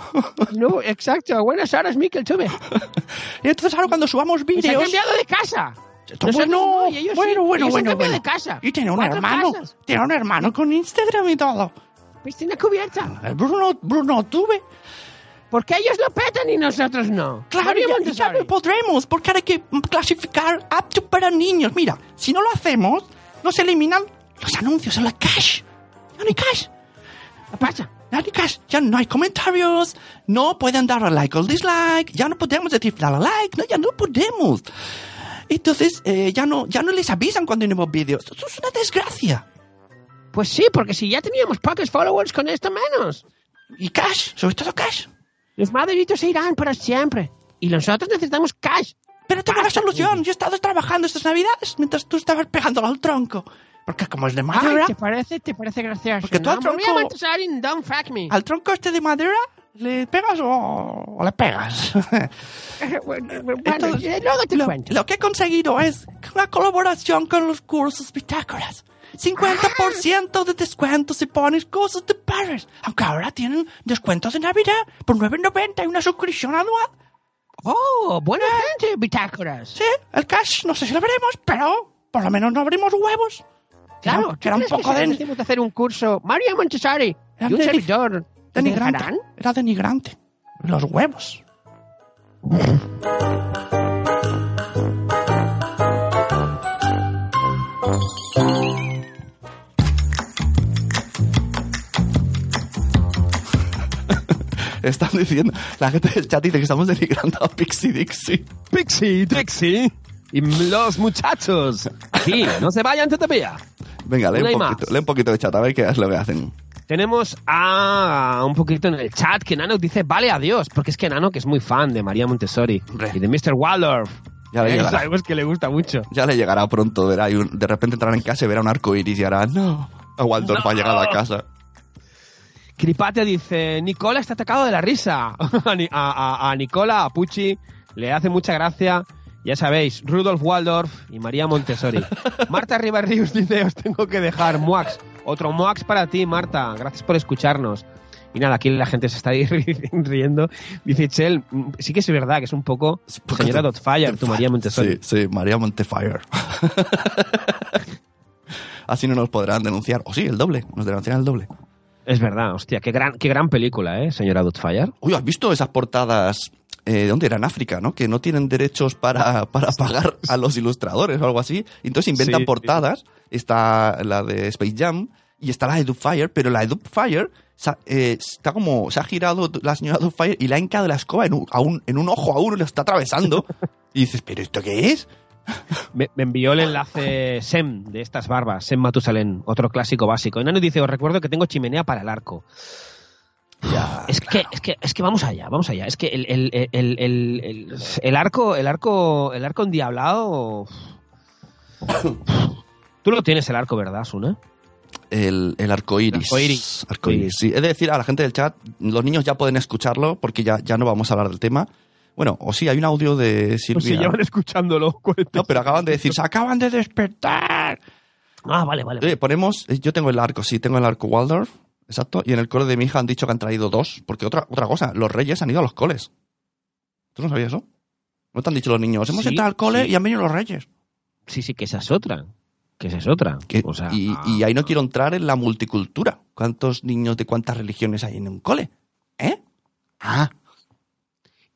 [0.58, 2.48] No, exacto, a buenas horas, Mikel Tube.
[3.42, 4.82] Y entonces ahora cuando subamos Y se ha vídeos...
[4.84, 5.74] cambiado de casa.
[6.10, 7.14] Nosotros no, no, ellos sí.
[7.14, 8.12] bueno, bueno, Ellos se han bueno, cambiado bueno.
[8.12, 8.58] de casa.
[8.62, 9.76] Y tiene un hermano, casas.
[9.84, 11.72] tiene un hermano con Instagram y todo.
[12.24, 13.20] Piscina cubierta.
[13.34, 14.62] Bruno, Bruno Tuve.
[15.50, 17.44] ¿Por qué ellos lo petan y nosotros no?
[17.48, 21.72] Claro, ya, ya no podremos, porque hay que clasificar apto para niños.
[21.76, 23.04] Mira, si no lo hacemos,
[23.44, 24.02] nos eliminan
[24.40, 25.62] los anuncios en la cash.
[26.18, 26.66] No hay cash.
[27.50, 27.90] ¿Qué pasa?
[28.10, 28.58] No hay cash.
[28.68, 29.94] Ya no hay comentarios.
[30.26, 32.10] No pueden dar a like o dislike.
[32.12, 33.56] Ya no podemos decir dar a like.
[33.56, 34.62] No, ya no podemos.
[35.48, 38.24] Entonces, eh, ya, no, ya no les avisan cuando hay nuevos vídeos.
[38.24, 39.46] Esto es una desgracia.
[40.34, 43.24] Pues sí, porque si ya teníamos pocos followers con esto menos.
[43.78, 45.06] Y cash, sobre todo cash.
[45.56, 47.30] Los maderitos se irán para siempre.
[47.60, 48.92] Y nosotros necesitamos cash.
[49.28, 50.22] Pero tengo la Basta, solución.
[50.24, 53.44] Yo he estado trabajando estas navidades mientras tú estabas pegándolo al tronco.
[53.86, 55.40] Porque como es de Ay, madera, ¿te parece?
[55.40, 56.22] ¿Te parece gracioso?
[56.22, 58.28] Porque tú al no, tronco- don't fuck me.
[58.30, 59.34] al tronco este de madera,
[59.74, 61.92] ¿le pegas o, le pegas?
[63.06, 64.92] bueno, bueno, Entonces, eh, luego te lo, cuento.
[64.94, 68.84] lo que he conseguido es una colaboración con los cursos bitácoras.
[69.16, 72.68] 50% de descuento si pones cosas de padres.
[72.82, 74.72] Aunque ahora tienen descuentos de Navidad
[75.04, 76.86] por 9.90 y una suscripción anual.
[77.64, 78.44] Oh, buena
[78.78, 79.70] gente, bitácoras.
[79.70, 83.44] Sí, el cash, no sé si lo veremos, pero por lo menos no abrimos huevos.
[84.02, 85.34] Claro, Era- que era un ¿tú crees poco de...
[85.36, 89.04] de hacer un curso María Montessori Era y un servidor denigrante.
[89.36, 90.18] Era denigrante.
[90.62, 91.42] Los huevos.
[104.88, 108.44] Están diciendo, la gente del chat dice que estamos denigrando a Pixie Dixie.
[108.70, 109.90] Pixie, Dixie
[110.32, 111.88] y los muchachos.
[112.12, 113.56] Aquí, no se vayan todavía.
[114.06, 116.16] Venga, lee un, poquito, lee un poquito de chat, a ver qué es lo que
[116.16, 116.52] hacen.
[116.86, 121.08] Tenemos a un poquito en el chat que Nano dice vale adiós, porque es que
[121.08, 122.82] Nano que es muy fan de María Montessori
[123.14, 123.54] y de Mr.
[123.54, 124.10] Waldorf.
[124.52, 124.90] Ya le Eh, llegará.
[124.90, 126.02] sabemos que le gusta mucho.
[126.10, 128.94] Ya le llegará pronto, verá, y de repente entrará en casa y verá un arco
[128.94, 131.44] iris y hará, no, a Waldorf ha llegado a casa.
[132.76, 135.36] Cripate dice, Nicola está atacado de la risa.
[135.64, 136.10] a, Ni- a-
[136.46, 137.58] a- a Nicola, a Pucci,
[137.94, 139.04] le hace mucha gracia.
[139.44, 142.02] Ya sabéis, Rudolf Waldorf y María Montessori.
[142.48, 144.98] Marta Ribarrius dice, os tengo que dejar, Muax.
[145.26, 146.74] Otro Muax para ti, Marta.
[146.78, 147.84] Gracias por escucharnos.
[148.32, 150.48] Y nada, aquí la gente se está ahí riendo.
[150.84, 151.44] Dice Chel,
[151.78, 153.00] sí que es verdad que es un poco
[153.36, 154.98] señora Dotfire, tu María Montessori.
[155.02, 156.18] Sí, sí, María Montefire.
[158.86, 160.02] Así no nos podrán denunciar.
[160.04, 161.48] O sí, el doble, nos denunciarán el doble.
[162.06, 164.92] Es verdad, hostia, qué gran, qué gran película, ¿eh, señora Dotfire?
[165.00, 166.50] Uy, ¿has visto esas portadas?
[166.86, 167.36] Eh, ¿De dónde era?
[167.36, 167.94] En África, ¿no?
[167.94, 171.64] Que no tienen derechos para, para pagar a los ilustradores o algo así.
[171.82, 173.04] Entonces inventan Sí, portadas.
[173.30, 175.08] Está la de Space Jam
[175.40, 177.30] y está la de Fire, pero la de Fire
[177.86, 178.90] está como.
[178.90, 181.60] Se ha girado la señora Fire y le ha hincado la escoba en un, a
[181.60, 183.46] un- en un ojo a uno y lo está atravesando.
[183.94, 185.08] y dices, ¿pero esto qué es?
[185.92, 190.40] Me, me envió el enlace Sem de estas barbas, Sem Matusalén, otro clásico básico.
[190.40, 192.44] Y Nano dice, os recuerdo que tengo chimenea para el arco.
[194.08, 195.86] es, que, es, que, es que vamos allá, vamos allá.
[195.86, 200.66] Es que el, el, el, el, arco, el arco, el arco endiablado.
[203.02, 204.38] Tú lo tienes el arco, ¿verdad, Suna?
[205.10, 206.24] El, el arco iris.
[206.24, 206.86] arcoíris.
[206.88, 207.52] Arcoíris, sí.
[207.54, 210.58] He de decir a la gente del chat, los niños ya pueden escucharlo porque ya,
[210.58, 211.68] ya no vamos a hablar del tema.
[212.16, 213.80] Bueno, o sí, hay un audio de Pues Silvia.
[213.82, 215.00] si llevan escuchándolo.
[215.32, 217.80] No, pero acaban de decir, se acaban de despertar.
[218.44, 219.00] Ah, vale, vale.
[219.02, 221.50] Oye, ponemos, eh, yo tengo el arco, sí, tengo el arco Waldorf,
[221.88, 224.26] exacto, y en el cole de mi hija han dicho que han traído dos, porque
[224.26, 226.10] otra, otra cosa, los reyes han ido a los coles.
[227.14, 227.64] ¿Tú no sabías eso?
[228.32, 229.90] ¿No te han dicho los niños, hemos Sí, entrado al cole sí.
[229.92, 230.68] y han venido los reyes?
[231.26, 232.26] Sí, sí, que esa es otra.
[232.78, 233.38] Que esa es otra.
[233.64, 236.18] O sea, Y, y ahí no quiero entrar en la multicultura.
[236.34, 238.68] ¿Cuántos niños de cuántas religiones hay en un cole?
[239.16, 239.40] ¿Eh?
[240.00, 240.28] Ah,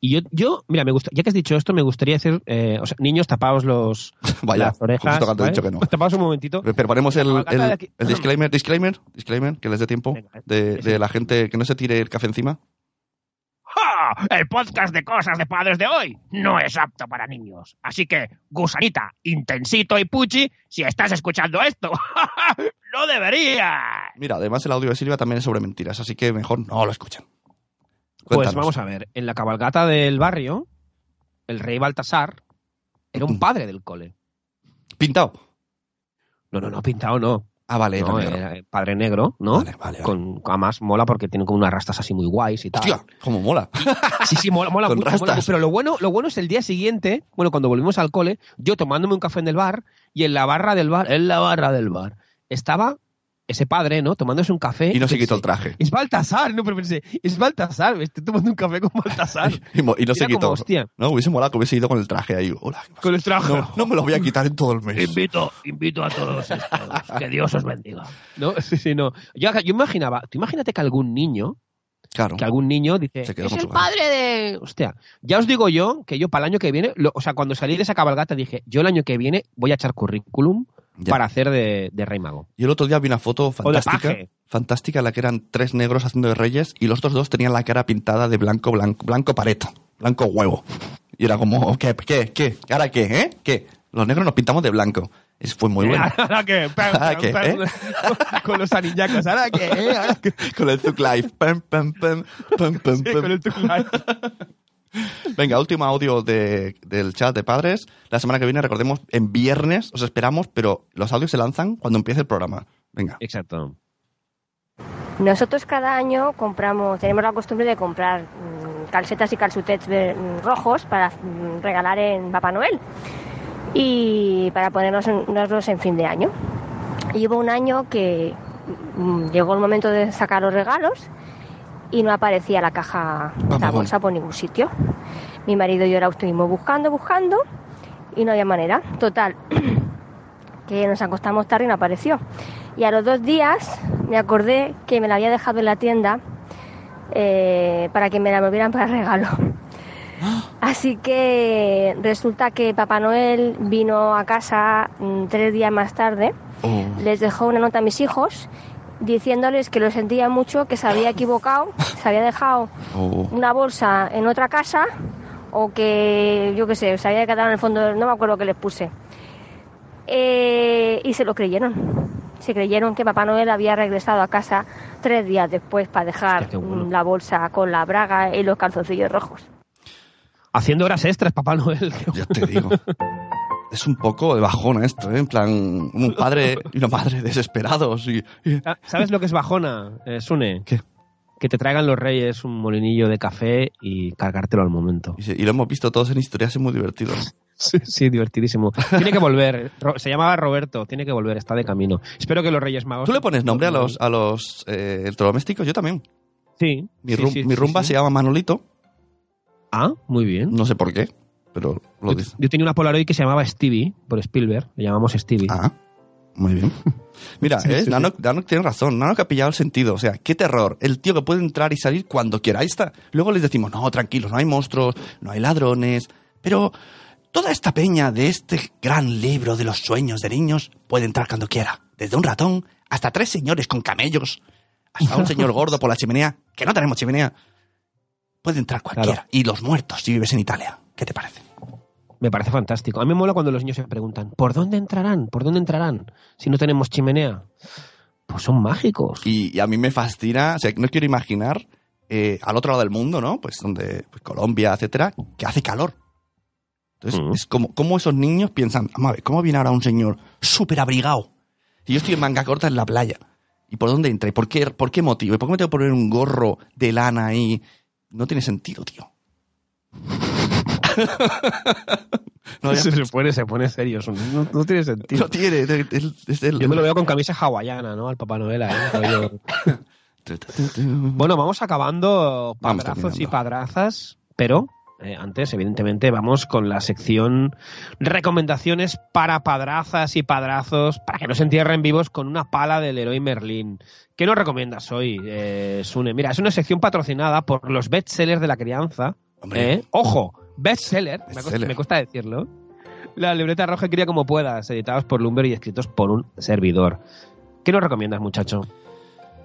[0.00, 2.78] Y yo, yo, mira, me gusta, ya que has dicho esto, me gustaría decir, eh,
[2.80, 5.14] o sea, niños tapaos los, Vaya, las orejas.
[5.14, 5.52] justo cuando he ¿vale?
[5.52, 5.80] dicho que no.
[5.80, 6.62] Tapaos un momentito.
[6.62, 7.44] pero ponemos el,
[8.06, 11.98] disclaimer, disclaimer, disclaimer, que les dé tiempo, de, de la gente que no se tire
[11.98, 12.60] el café encima.
[13.62, 14.26] ¡Ja!
[14.30, 17.76] El podcast de cosas de padres de hoy no es apto para niños.
[17.82, 21.90] Así que, gusanita, intensito y puchi, si estás escuchando esto,
[22.94, 23.82] no deberías.
[24.16, 26.92] Mira, además el audio de Silvia también es sobre mentiras, así que mejor no lo
[26.92, 27.24] escuchen.
[28.28, 30.66] Pues vamos a ver, en la cabalgata del barrio,
[31.46, 32.42] el rey Baltasar
[33.12, 34.14] era un padre del cole.
[34.98, 35.32] ¿Pintado?
[36.50, 37.46] No, no, no, pintado no.
[37.70, 38.36] Ah, vale, era No, negro.
[38.36, 39.58] era padre negro, ¿no?
[39.58, 40.02] Vale, vale, vale.
[40.02, 42.80] Con, además mola porque tiene como unas rastas así muy guays y tal.
[42.80, 43.68] Hostia, cómo mola.
[44.24, 45.44] Sí, sí, mola, mola mucho, rastas.
[45.46, 48.76] Pero lo bueno, lo bueno es el día siguiente, bueno, cuando volvimos al cole, yo
[48.76, 51.70] tomándome un café en el bar y en la barra del bar, en la barra
[51.72, 52.16] del bar,
[52.48, 52.96] estaba
[53.48, 54.14] ese padre, ¿no?
[54.14, 54.92] Tomándose un café.
[54.94, 55.74] Y no se pensé, quitó el traje.
[55.78, 59.50] Es Baltasar, no, pero pensé, es Baltasar, me estoy tomando un café con Baltasar.
[59.74, 60.50] Y, y no se Era como, quitó.
[60.52, 60.86] hostia.
[60.96, 62.52] No, hubiese molado que hubiese ido con el traje ahí.
[62.60, 62.82] Hola.
[63.02, 63.52] Con el traje.
[63.52, 65.08] No, no me lo voy a quitar en todo el mes.
[65.08, 67.18] Invito, invito a todos estos.
[67.18, 68.02] Que Dios os bendiga.
[68.36, 69.12] No, sí, sí, no.
[69.34, 71.56] Yo, yo imaginaba, tú imagínate que algún niño,
[72.10, 72.36] Claro.
[72.36, 74.58] que algún niño dice, Se quedó es el padre de...
[74.62, 77.34] Hostia, ya os digo yo que yo para el año que viene, lo- o sea,
[77.34, 80.66] cuando salí de esa cabalgata dije, yo el año que viene voy a echar currículum
[80.98, 81.10] Ya.
[81.10, 82.48] para hacer de, de Rey Mago.
[82.56, 84.16] Y el otro día vi una foto fantástica.
[84.46, 87.52] Fantástica en la que eran tres negros haciendo de reyes y los otros dos tenían
[87.52, 89.68] la cara pintada de blanco, blanco, blanco pareto,
[89.98, 90.64] blanco huevo.
[91.16, 92.56] Y era como, ¿qué, qué, qué?
[92.70, 93.30] ¿Ahora qué, eh?
[93.42, 93.66] ¿Qué?
[93.92, 95.10] Los negros nos pintamos de blanco.
[95.38, 96.04] Es, fue muy bueno.
[96.16, 96.68] ¿Ahora qué?
[96.76, 97.58] ¿Ahora qué, eh?
[98.44, 99.26] Con los anillacos.
[99.26, 99.66] ¿Ahora qué?
[99.66, 99.96] eh?
[99.96, 100.32] ¿Ahora qué?
[100.56, 101.30] Con el Zuck Life.
[101.38, 102.24] Pam, pam, pam,
[102.56, 103.12] pam, pam, Sí, pam.
[103.22, 103.88] con el Tuk Life.
[105.36, 107.86] Venga, último audio de- del chat de padres.
[108.10, 111.98] La semana que viene, recordemos, en viernes os esperamos, pero los audios se lanzan cuando
[111.98, 112.66] empiece el programa.
[112.92, 113.16] Venga.
[113.20, 113.74] Exacto.
[115.18, 120.44] Nosotros cada año compramos, tenemos la costumbre de comprar mm, calcetas y calzutets ver- mm,
[120.44, 122.78] rojos para mm, regalar en Papá Noel
[123.74, 126.30] y para ponernos en fin de año.
[127.14, 128.34] Y hubo un año que
[129.32, 131.08] llegó el momento de sacar los regalos
[131.90, 134.70] y no aparecía la caja, la bolsa por ningún sitio.
[135.46, 137.38] Mi marido y yo la estuvimos buscando, buscando
[138.14, 138.82] y no había manera.
[138.98, 139.34] Total,
[140.68, 142.18] que nos acostamos tarde y no apareció.
[142.76, 146.20] Y a los dos días me acordé que me la había dejado en la tienda
[147.12, 149.28] eh, para que me la volvieran para regalo.
[150.60, 156.34] Así que resulta que Papá Noel vino a casa mm, tres días más tarde,
[157.04, 158.48] les dejó una nota a mis hijos
[159.00, 161.72] diciéndoles que lo sentía mucho, que se había equivocado,
[162.02, 163.28] se había dejado Oh.
[163.32, 164.86] una bolsa en otra casa
[165.50, 168.44] o que yo qué sé, se había quedado en el fondo, no me acuerdo qué
[168.44, 168.90] les puse.
[170.06, 172.08] Eh, y se lo creyeron.
[172.40, 174.64] Se creyeron que Papá Noel había regresado a casa
[175.02, 176.48] tres días después para dejar
[176.88, 179.42] la bolsa con la braga y los calzoncillos rojos.
[180.52, 181.92] Haciendo horas extras, Papá Noel.
[182.14, 182.70] Ya te digo.
[183.70, 185.18] Es un poco de bajona esto, ¿eh?
[185.18, 188.18] En plan, un padre y una madre desesperados y...
[188.44, 190.62] y- Ah, ¿Sabes lo que es bajona, eh, Sune?
[190.64, 190.80] ¿Qué?
[191.38, 195.14] Que te traigan los reyes un molinillo de café y cargártelo al momento.
[195.18, 197.12] y lo hemos visto todos en historias, es muy divertido.
[197.60, 198.70] Sí, sí, divertidísimo.
[198.88, 199.72] Tiene que volver.
[199.96, 202.00] Se llamaba Roberto, tiene que volver, está de camino.
[202.16, 203.06] Espero que los Reyes Magos.
[203.06, 205.66] ¿Tú le pones nombre a los, a los eh, electrodomésticos?
[205.66, 206.04] Yo también.
[206.60, 206.88] Sí.
[207.02, 208.62] Mi, sí, rum- sí, mi rumba se llama Manolito.
[209.72, 210.52] Ah, muy bien.
[210.52, 211.08] No sé por qué,
[211.52, 212.36] pero lo Yo, dice.
[212.38, 214.68] yo tenía una Polaroid que se llamaba Stevie, por Spielberg.
[214.76, 215.46] Le llamamos Stevie.
[215.50, 215.72] Ah,
[216.34, 216.72] muy bien.
[217.40, 217.82] Mira, Sí, ¿eh?
[217.84, 218.98] sí, Nano, Nano tiene razón.
[218.98, 219.94] Nano que ha pillado el sentido.
[219.94, 220.76] O sea, qué terror.
[220.80, 222.60] El tío que puede entrar y salir cuando quiera.
[222.60, 222.92] Ahí está.
[223.12, 226.08] Luego les decimos, no, tranquilos, no hay monstruos, no hay ladrones.
[226.40, 226.72] Pero
[227.32, 231.48] toda esta peña de este gran libro de los sueños de niños puede entrar cuando
[231.48, 231.80] quiera.
[231.96, 234.40] Desde un ratón hasta tres señores con camellos,
[234.94, 237.32] hasta un señor gordo por la chimenea, que no tenemos chimenea.
[238.40, 239.26] Puede entrar cualquiera.
[239.32, 240.78] Y los muertos si vives en Italia.
[240.94, 241.42] ¿Qué te parece?
[242.20, 243.00] Me parece fantástico.
[243.00, 245.28] A mí me mola cuando los niños se preguntan, ¿por dónde entrarán?
[245.28, 246.10] ¿Por dónde entrarán?
[246.36, 247.44] Si no tenemos chimenea.
[248.26, 249.20] Pues son mágicos.
[249.24, 251.66] Y, y a mí me fascina, o sea, no quiero imaginar
[252.08, 253.40] eh, al otro lado del mundo, ¿no?
[253.40, 255.94] Pues donde pues, Colombia, etcétera, que hace calor.
[257.00, 257.32] Entonces, Mm.
[257.32, 260.80] es como, como esos niños piensan, vamos a ver, ¿cómo viene ahora un señor súper
[260.80, 261.30] abrigado?
[261.86, 263.18] Y yo estoy en manga corta en la playa.
[263.70, 264.28] ¿Y por dónde entra?
[264.28, 265.34] ¿Y por qué, por qué motivo?
[265.34, 267.62] ¿Y por qué me tengo que poner un gorro de lana ahí?
[268.10, 269.10] No tiene sentido, tío.
[272.62, 274.00] no, se, pone, se pone serio.
[274.32, 275.22] No, no tiene sentido.
[275.22, 275.60] no tiene.
[275.60, 278.08] es el- es el- Yo me lo veo con camisa hawaiana, ¿no?
[278.08, 279.32] Al Papá Noel rollo.
[280.76, 284.66] Bueno, vamos acabando Vamos padrazos y padrazas, pero
[285.00, 287.56] eh, antes, evidentemente, vamos con la sección
[287.98, 292.98] recomendaciones para padrazas y padrazos para que no se entierren vivos con una pala del
[292.98, 293.78] héroe Merlín.
[294.16, 296.12] ¿Qué nos recomiendas hoy, eh, Sune?
[296.12, 299.16] Mira, es una sección patrocinada por los bestsellers de la crianza.
[299.40, 299.72] Hombre.
[299.72, 299.84] ¿eh?
[299.92, 301.68] Ojo, bestseller, me, cuesta, Bestseller.
[301.68, 302.46] me cuesta decirlo.
[303.16, 307.00] La libreta roja quería como puedas, editados por Lumber y escritos por un servidor.
[307.64, 308.60] ¿Qué nos recomiendas, muchacho?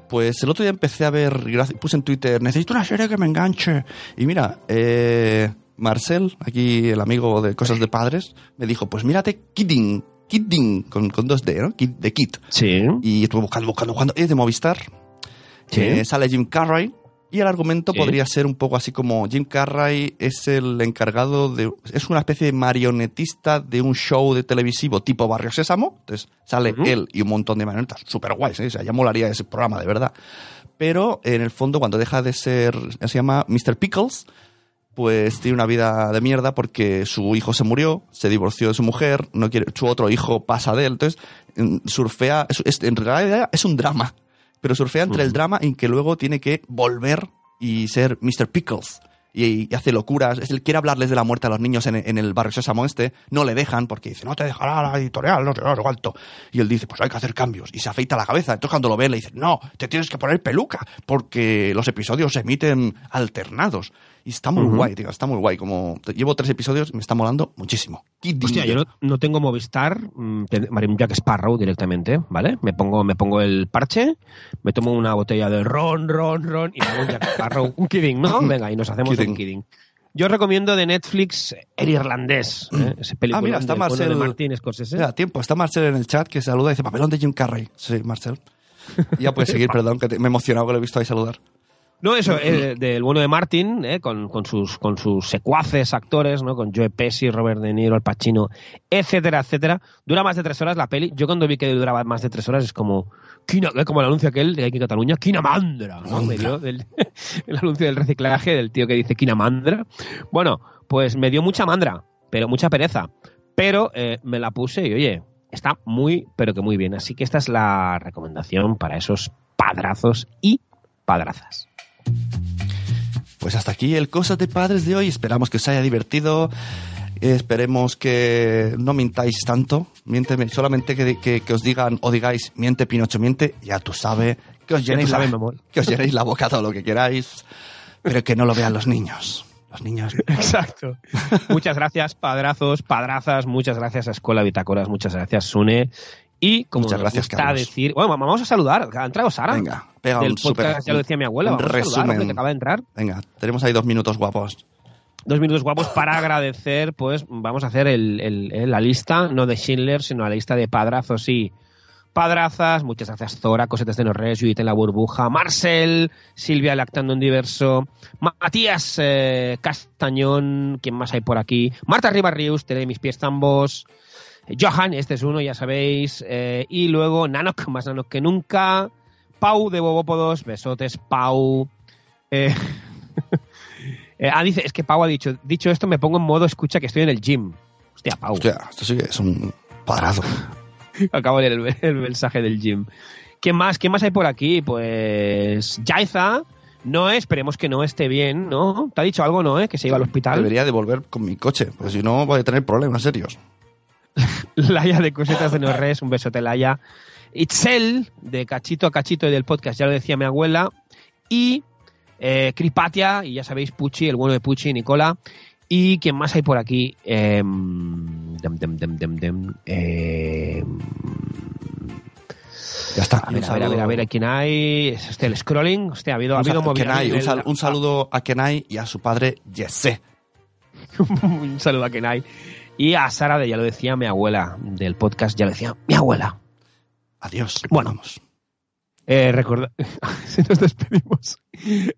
[0.10, 1.44] Pues el otro día empecé a ver,
[1.80, 3.84] puse en Twitter, necesito una serie que me enganche.
[4.16, 9.40] Y mira, eh, Marcel, aquí el amigo de Cosas de Padres, me dijo, pues mírate
[9.56, 11.70] Kidding, Kidding, con, con dos D, ¿no?
[11.70, 12.30] Kid- de Kid.
[12.50, 12.84] Sí.
[13.02, 14.14] Y estuve buscando, buscando, buscando.
[14.16, 14.78] Es de Movistar.
[15.68, 15.82] Sí.
[15.82, 16.94] Eh, sale Jim Carrey.
[17.34, 17.98] Y el argumento Sí.
[17.98, 21.72] podría ser un poco así como Jim Carrey es el encargado de...
[21.92, 25.98] Es una especie de marionetista de un show de televisivo tipo Barrio Sésamo.
[26.02, 26.84] Entonces sale Ujú.
[26.86, 28.60] él y un montón de marionetas súper guays.
[28.60, 28.68] ¿eh?
[28.68, 30.14] O sea, ya molaría ese programa, de verdad.
[30.78, 32.78] Pero en el fondo, cuando deja de ser...
[33.02, 33.78] Se llama Mr.
[33.78, 34.26] Pickles
[34.96, 38.84] pues tiene una vida de mierda porque su hijo se murió, se divorció de su
[38.84, 41.20] mujer, no quiere, su otro hijo pasa de él, entonces
[41.56, 44.14] mm, surfea, es- es- en realidad es un drama,
[44.64, 47.28] pero surfea entre el drama en que luego tiene que volver
[47.60, 48.48] y ser Mr.
[48.50, 49.02] Pickles.
[49.36, 50.38] Y, y hace locuras.
[50.38, 52.86] Es- Él quiere hablarles de la muerte a los niños en, en el barrio Sésamo
[52.86, 53.14] este.
[53.32, 56.14] No le dejan porque dice, no te dejará la editorial, no sé, no sé cuánto.
[56.52, 57.70] Y él dice, pues hay que hacer cambios.
[57.74, 58.54] Y se afeita la cabeza.
[58.54, 62.32] Entonces cuando lo ve le dice, no, te tienes que poner peluca porque los episodios
[62.32, 63.92] se emiten alternados.
[64.26, 65.10] Y está muy guay, tío.
[65.10, 65.58] Está muy guay.
[65.58, 68.06] Como llevo tres episodios y me está molando muchísimo.
[68.44, 72.58] Hostia, yo no, no tengo Movistar, mm, María Jack Sparrow directamente, ¿vale?
[72.62, 74.16] Me pongo, me pongo el parche,
[74.64, 77.88] me tomo una botella de ron, ron, ron y me hago un Jack Sparrow, un
[77.88, 78.40] kidding, ¿no?
[78.48, 79.30] Venga, y nos hacemos Kidding.
[79.32, 79.66] un kidding.
[80.16, 82.94] Yo recomiendo de Netflix El Irlandés, ¿eh?
[83.00, 84.08] ese película Ah, mira, está Marcel.
[84.10, 84.96] de Martin Scorsese.
[84.96, 85.42] Mira, tiempo.
[85.42, 87.68] Está Marcel en el chat que saluda y dice, papelón de Jim Carrey.
[87.76, 88.40] Sí, Marcel.
[89.20, 91.40] Ya puedes seguir, perdón, que te- me he emocionado que lo he visto ahí saludar.
[92.04, 96.44] No, eso, eh, del bueno de Martin, eh, con, con sus, con sus secuaces actores,
[96.44, 96.54] ¿no?
[96.56, 98.50] Con Joe Pesci, Robert De Niro, Al Pacino,
[98.90, 99.82] etcétera, etcétera.
[100.06, 101.14] Dura más de tres horas la peli.
[101.16, 103.10] Yo cuando vi que duraba más de tres horas es como,
[103.54, 106.22] eh, como el anuncio aquel de aquí en Cataluña, Quinamandra, ¿no?
[106.24, 106.86] Me dio del-
[107.48, 109.86] el anuncio del reciclaje del tío que dice Quinamandra.
[110.30, 113.12] Bueno, pues me dio mucha mandra, pero mucha pereza.
[113.56, 116.96] Pero eh, me la puse y oye, está muy, pero que muy bien.
[116.96, 120.60] Así que esta es la recomendación para esos padrazos y
[121.06, 121.70] padrazas.
[123.40, 125.08] Pues hasta aquí el Cosas de Padres de hoy.
[125.08, 126.50] Esperamos que os haya divertido.
[127.22, 129.88] Esperemos que no mintáis tanto.
[130.06, 133.56] Miénteme, solamente que, que- que os digan o digáis miente Pinocho, miente.
[133.62, 134.38] Ya tú sabes.
[134.66, 135.40] Que os llenéis, sabes, la,
[135.72, 137.44] que os llenéis la boca todo lo que queráis.
[138.02, 139.46] Pero que no lo vean los niños.
[139.72, 140.14] Los niños.
[140.28, 140.98] Exacto.
[141.50, 143.46] Muchas gracias, padrazos, padrazas.
[143.46, 144.88] Muchas gracias a Escuela Bitácoras.
[144.88, 145.90] Muchas gracias, Sune.
[146.46, 147.60] Y como Muchas nos gracias, gusta Carlos.
[147.62, 147.94] decir...
[147.94, 148.90] Bueno, vamos a saludar.
[148.98, 149.54] Ha entrado Sara.
[149.54, 151.52] Venga, pega del un super- podcast, ya lo decía mi abuela.
[151.52, 152.20] a saludar, resumen.
[152.26, 152.84] que acaba de entrar.
[152.96, 154.66] Venga, tenemos ahí dos minutos guapos.
[155.26, 159.46] Dos minutos guapos para agradecer, pues vamos a hacer el- el- el- la lista, no
[159.46, 161.54] de Schindler, sino la lista de padrazos y
[162.12, 162.84] padrazas.
[162.84, 167.86] Muchas gracias, Zora, Cosetas de Norres, Judith en la burbuja, Marcel, Silvia lactando en diverso,
[168.20, 171.72] Matías eh, Castañón, ¿quién más hay por aquí?
[171.88, 173.86] Marta Ribarrius, Tere mis pies ambos,
[174.60, 178.90] Johan, este es uno, ya sabéis, eh, y luego Nanok, más Nanok que nunca,
[179.40, 181.68] Pau de Bobópodos, besotes, Pau.
[182.32, 182.54] Eh,
[184.20, 186.80] eh, ah, dice, es que Pau ha dicho, dicho esto me pongo en modo escucha
[186.80, 187.54] que estoy en el gym.
[187.96, 188.34] Hostia, Pau.
[188.34, 189.54] Hostia, esto sí que es un
[189.86, 190.24] padrazo.
[191.12, 192.86] Acabo de leer el, el mensaje del gym.
[193.40, 193.78] ¿Qué más?
[193.78, 194.62] ¿Qué más hay por aquí?
[194.62, 196.44] Pues Jaiza,
[196.86, 198.90] Noé, esperemos que no esté bien, ¿no?
[198.94, 199.68] ¿Te ha dicho algo, Noé?
[199.68, 200.38] Que se iba al hospital.
[200.38, 203.38] Debería de volver con mi coche, porque si no voy a tener problemas serios.
[204.56, 206.80] Laia de Cosetas de Norres, un besote, Laia.
[207.34, 210.70] Itzel, de Cachito a Cachito y del podcast, ya lo decía mi abuela.
[211.30, 211.64] Y
[212.20, 215.18] eh, Cripatia, y ya sabéis, Pucci, el bueno de Pucci, Nicola.
[215.68, 216.96] Y quién más hay por aquí.
[217.04, 220.78] Em, dem, dem, dem, dem, dem, em,
[222.96, 223.18] Ya está.
[223.18, 224.90] a ver, a ver, a ver, a ver, ¿quién hay?
[224.90, 225.90] Es este, el scrolling.
[225.92, 229.36] Hostia, ha habido, ha habido Kenai, sal- un saludo a Kenai y a su padre
[229.52, 230.00] Jesse.
[231.24, 232.24] un saludo a Kenai.
[232.78, 235.96] Y a Sara, de ya lo decía mi abuela, del podcast, ya lo decía mi
[235.96, 236.40] abuela.
[237.20, 237.62] Adiós.
[237.70, 238.20] Bueno, Vamos.
[239.06, 239.72] Eh, recorda-
[240.26, 241.38] si nos despedimos.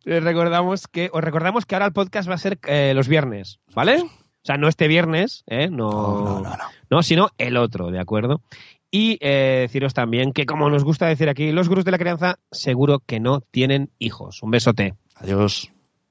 [0.03, 3.59] Les recordamos que, os recordamos que ahora el podcast va a ser eh, los viernes,
[3.75, 4.01] ¿vale?
[4.01, 4.09] O
[4.43, 5.69] sea, no este viernes, ¿eh?
[5.69, 6.63] No, No, no, no, no.
[6.89, 8.41] no, sino el otro, ¿de acuerdo?
[8.91, 12.39] Y eh, deciros también que, como nos gusta decir aquí, los gurús de la crianza
[12.51, 14.41] seguro que no tienen hijos.
[14.41, 14.95] Un besote.
[15.15, 15.71] Adiós.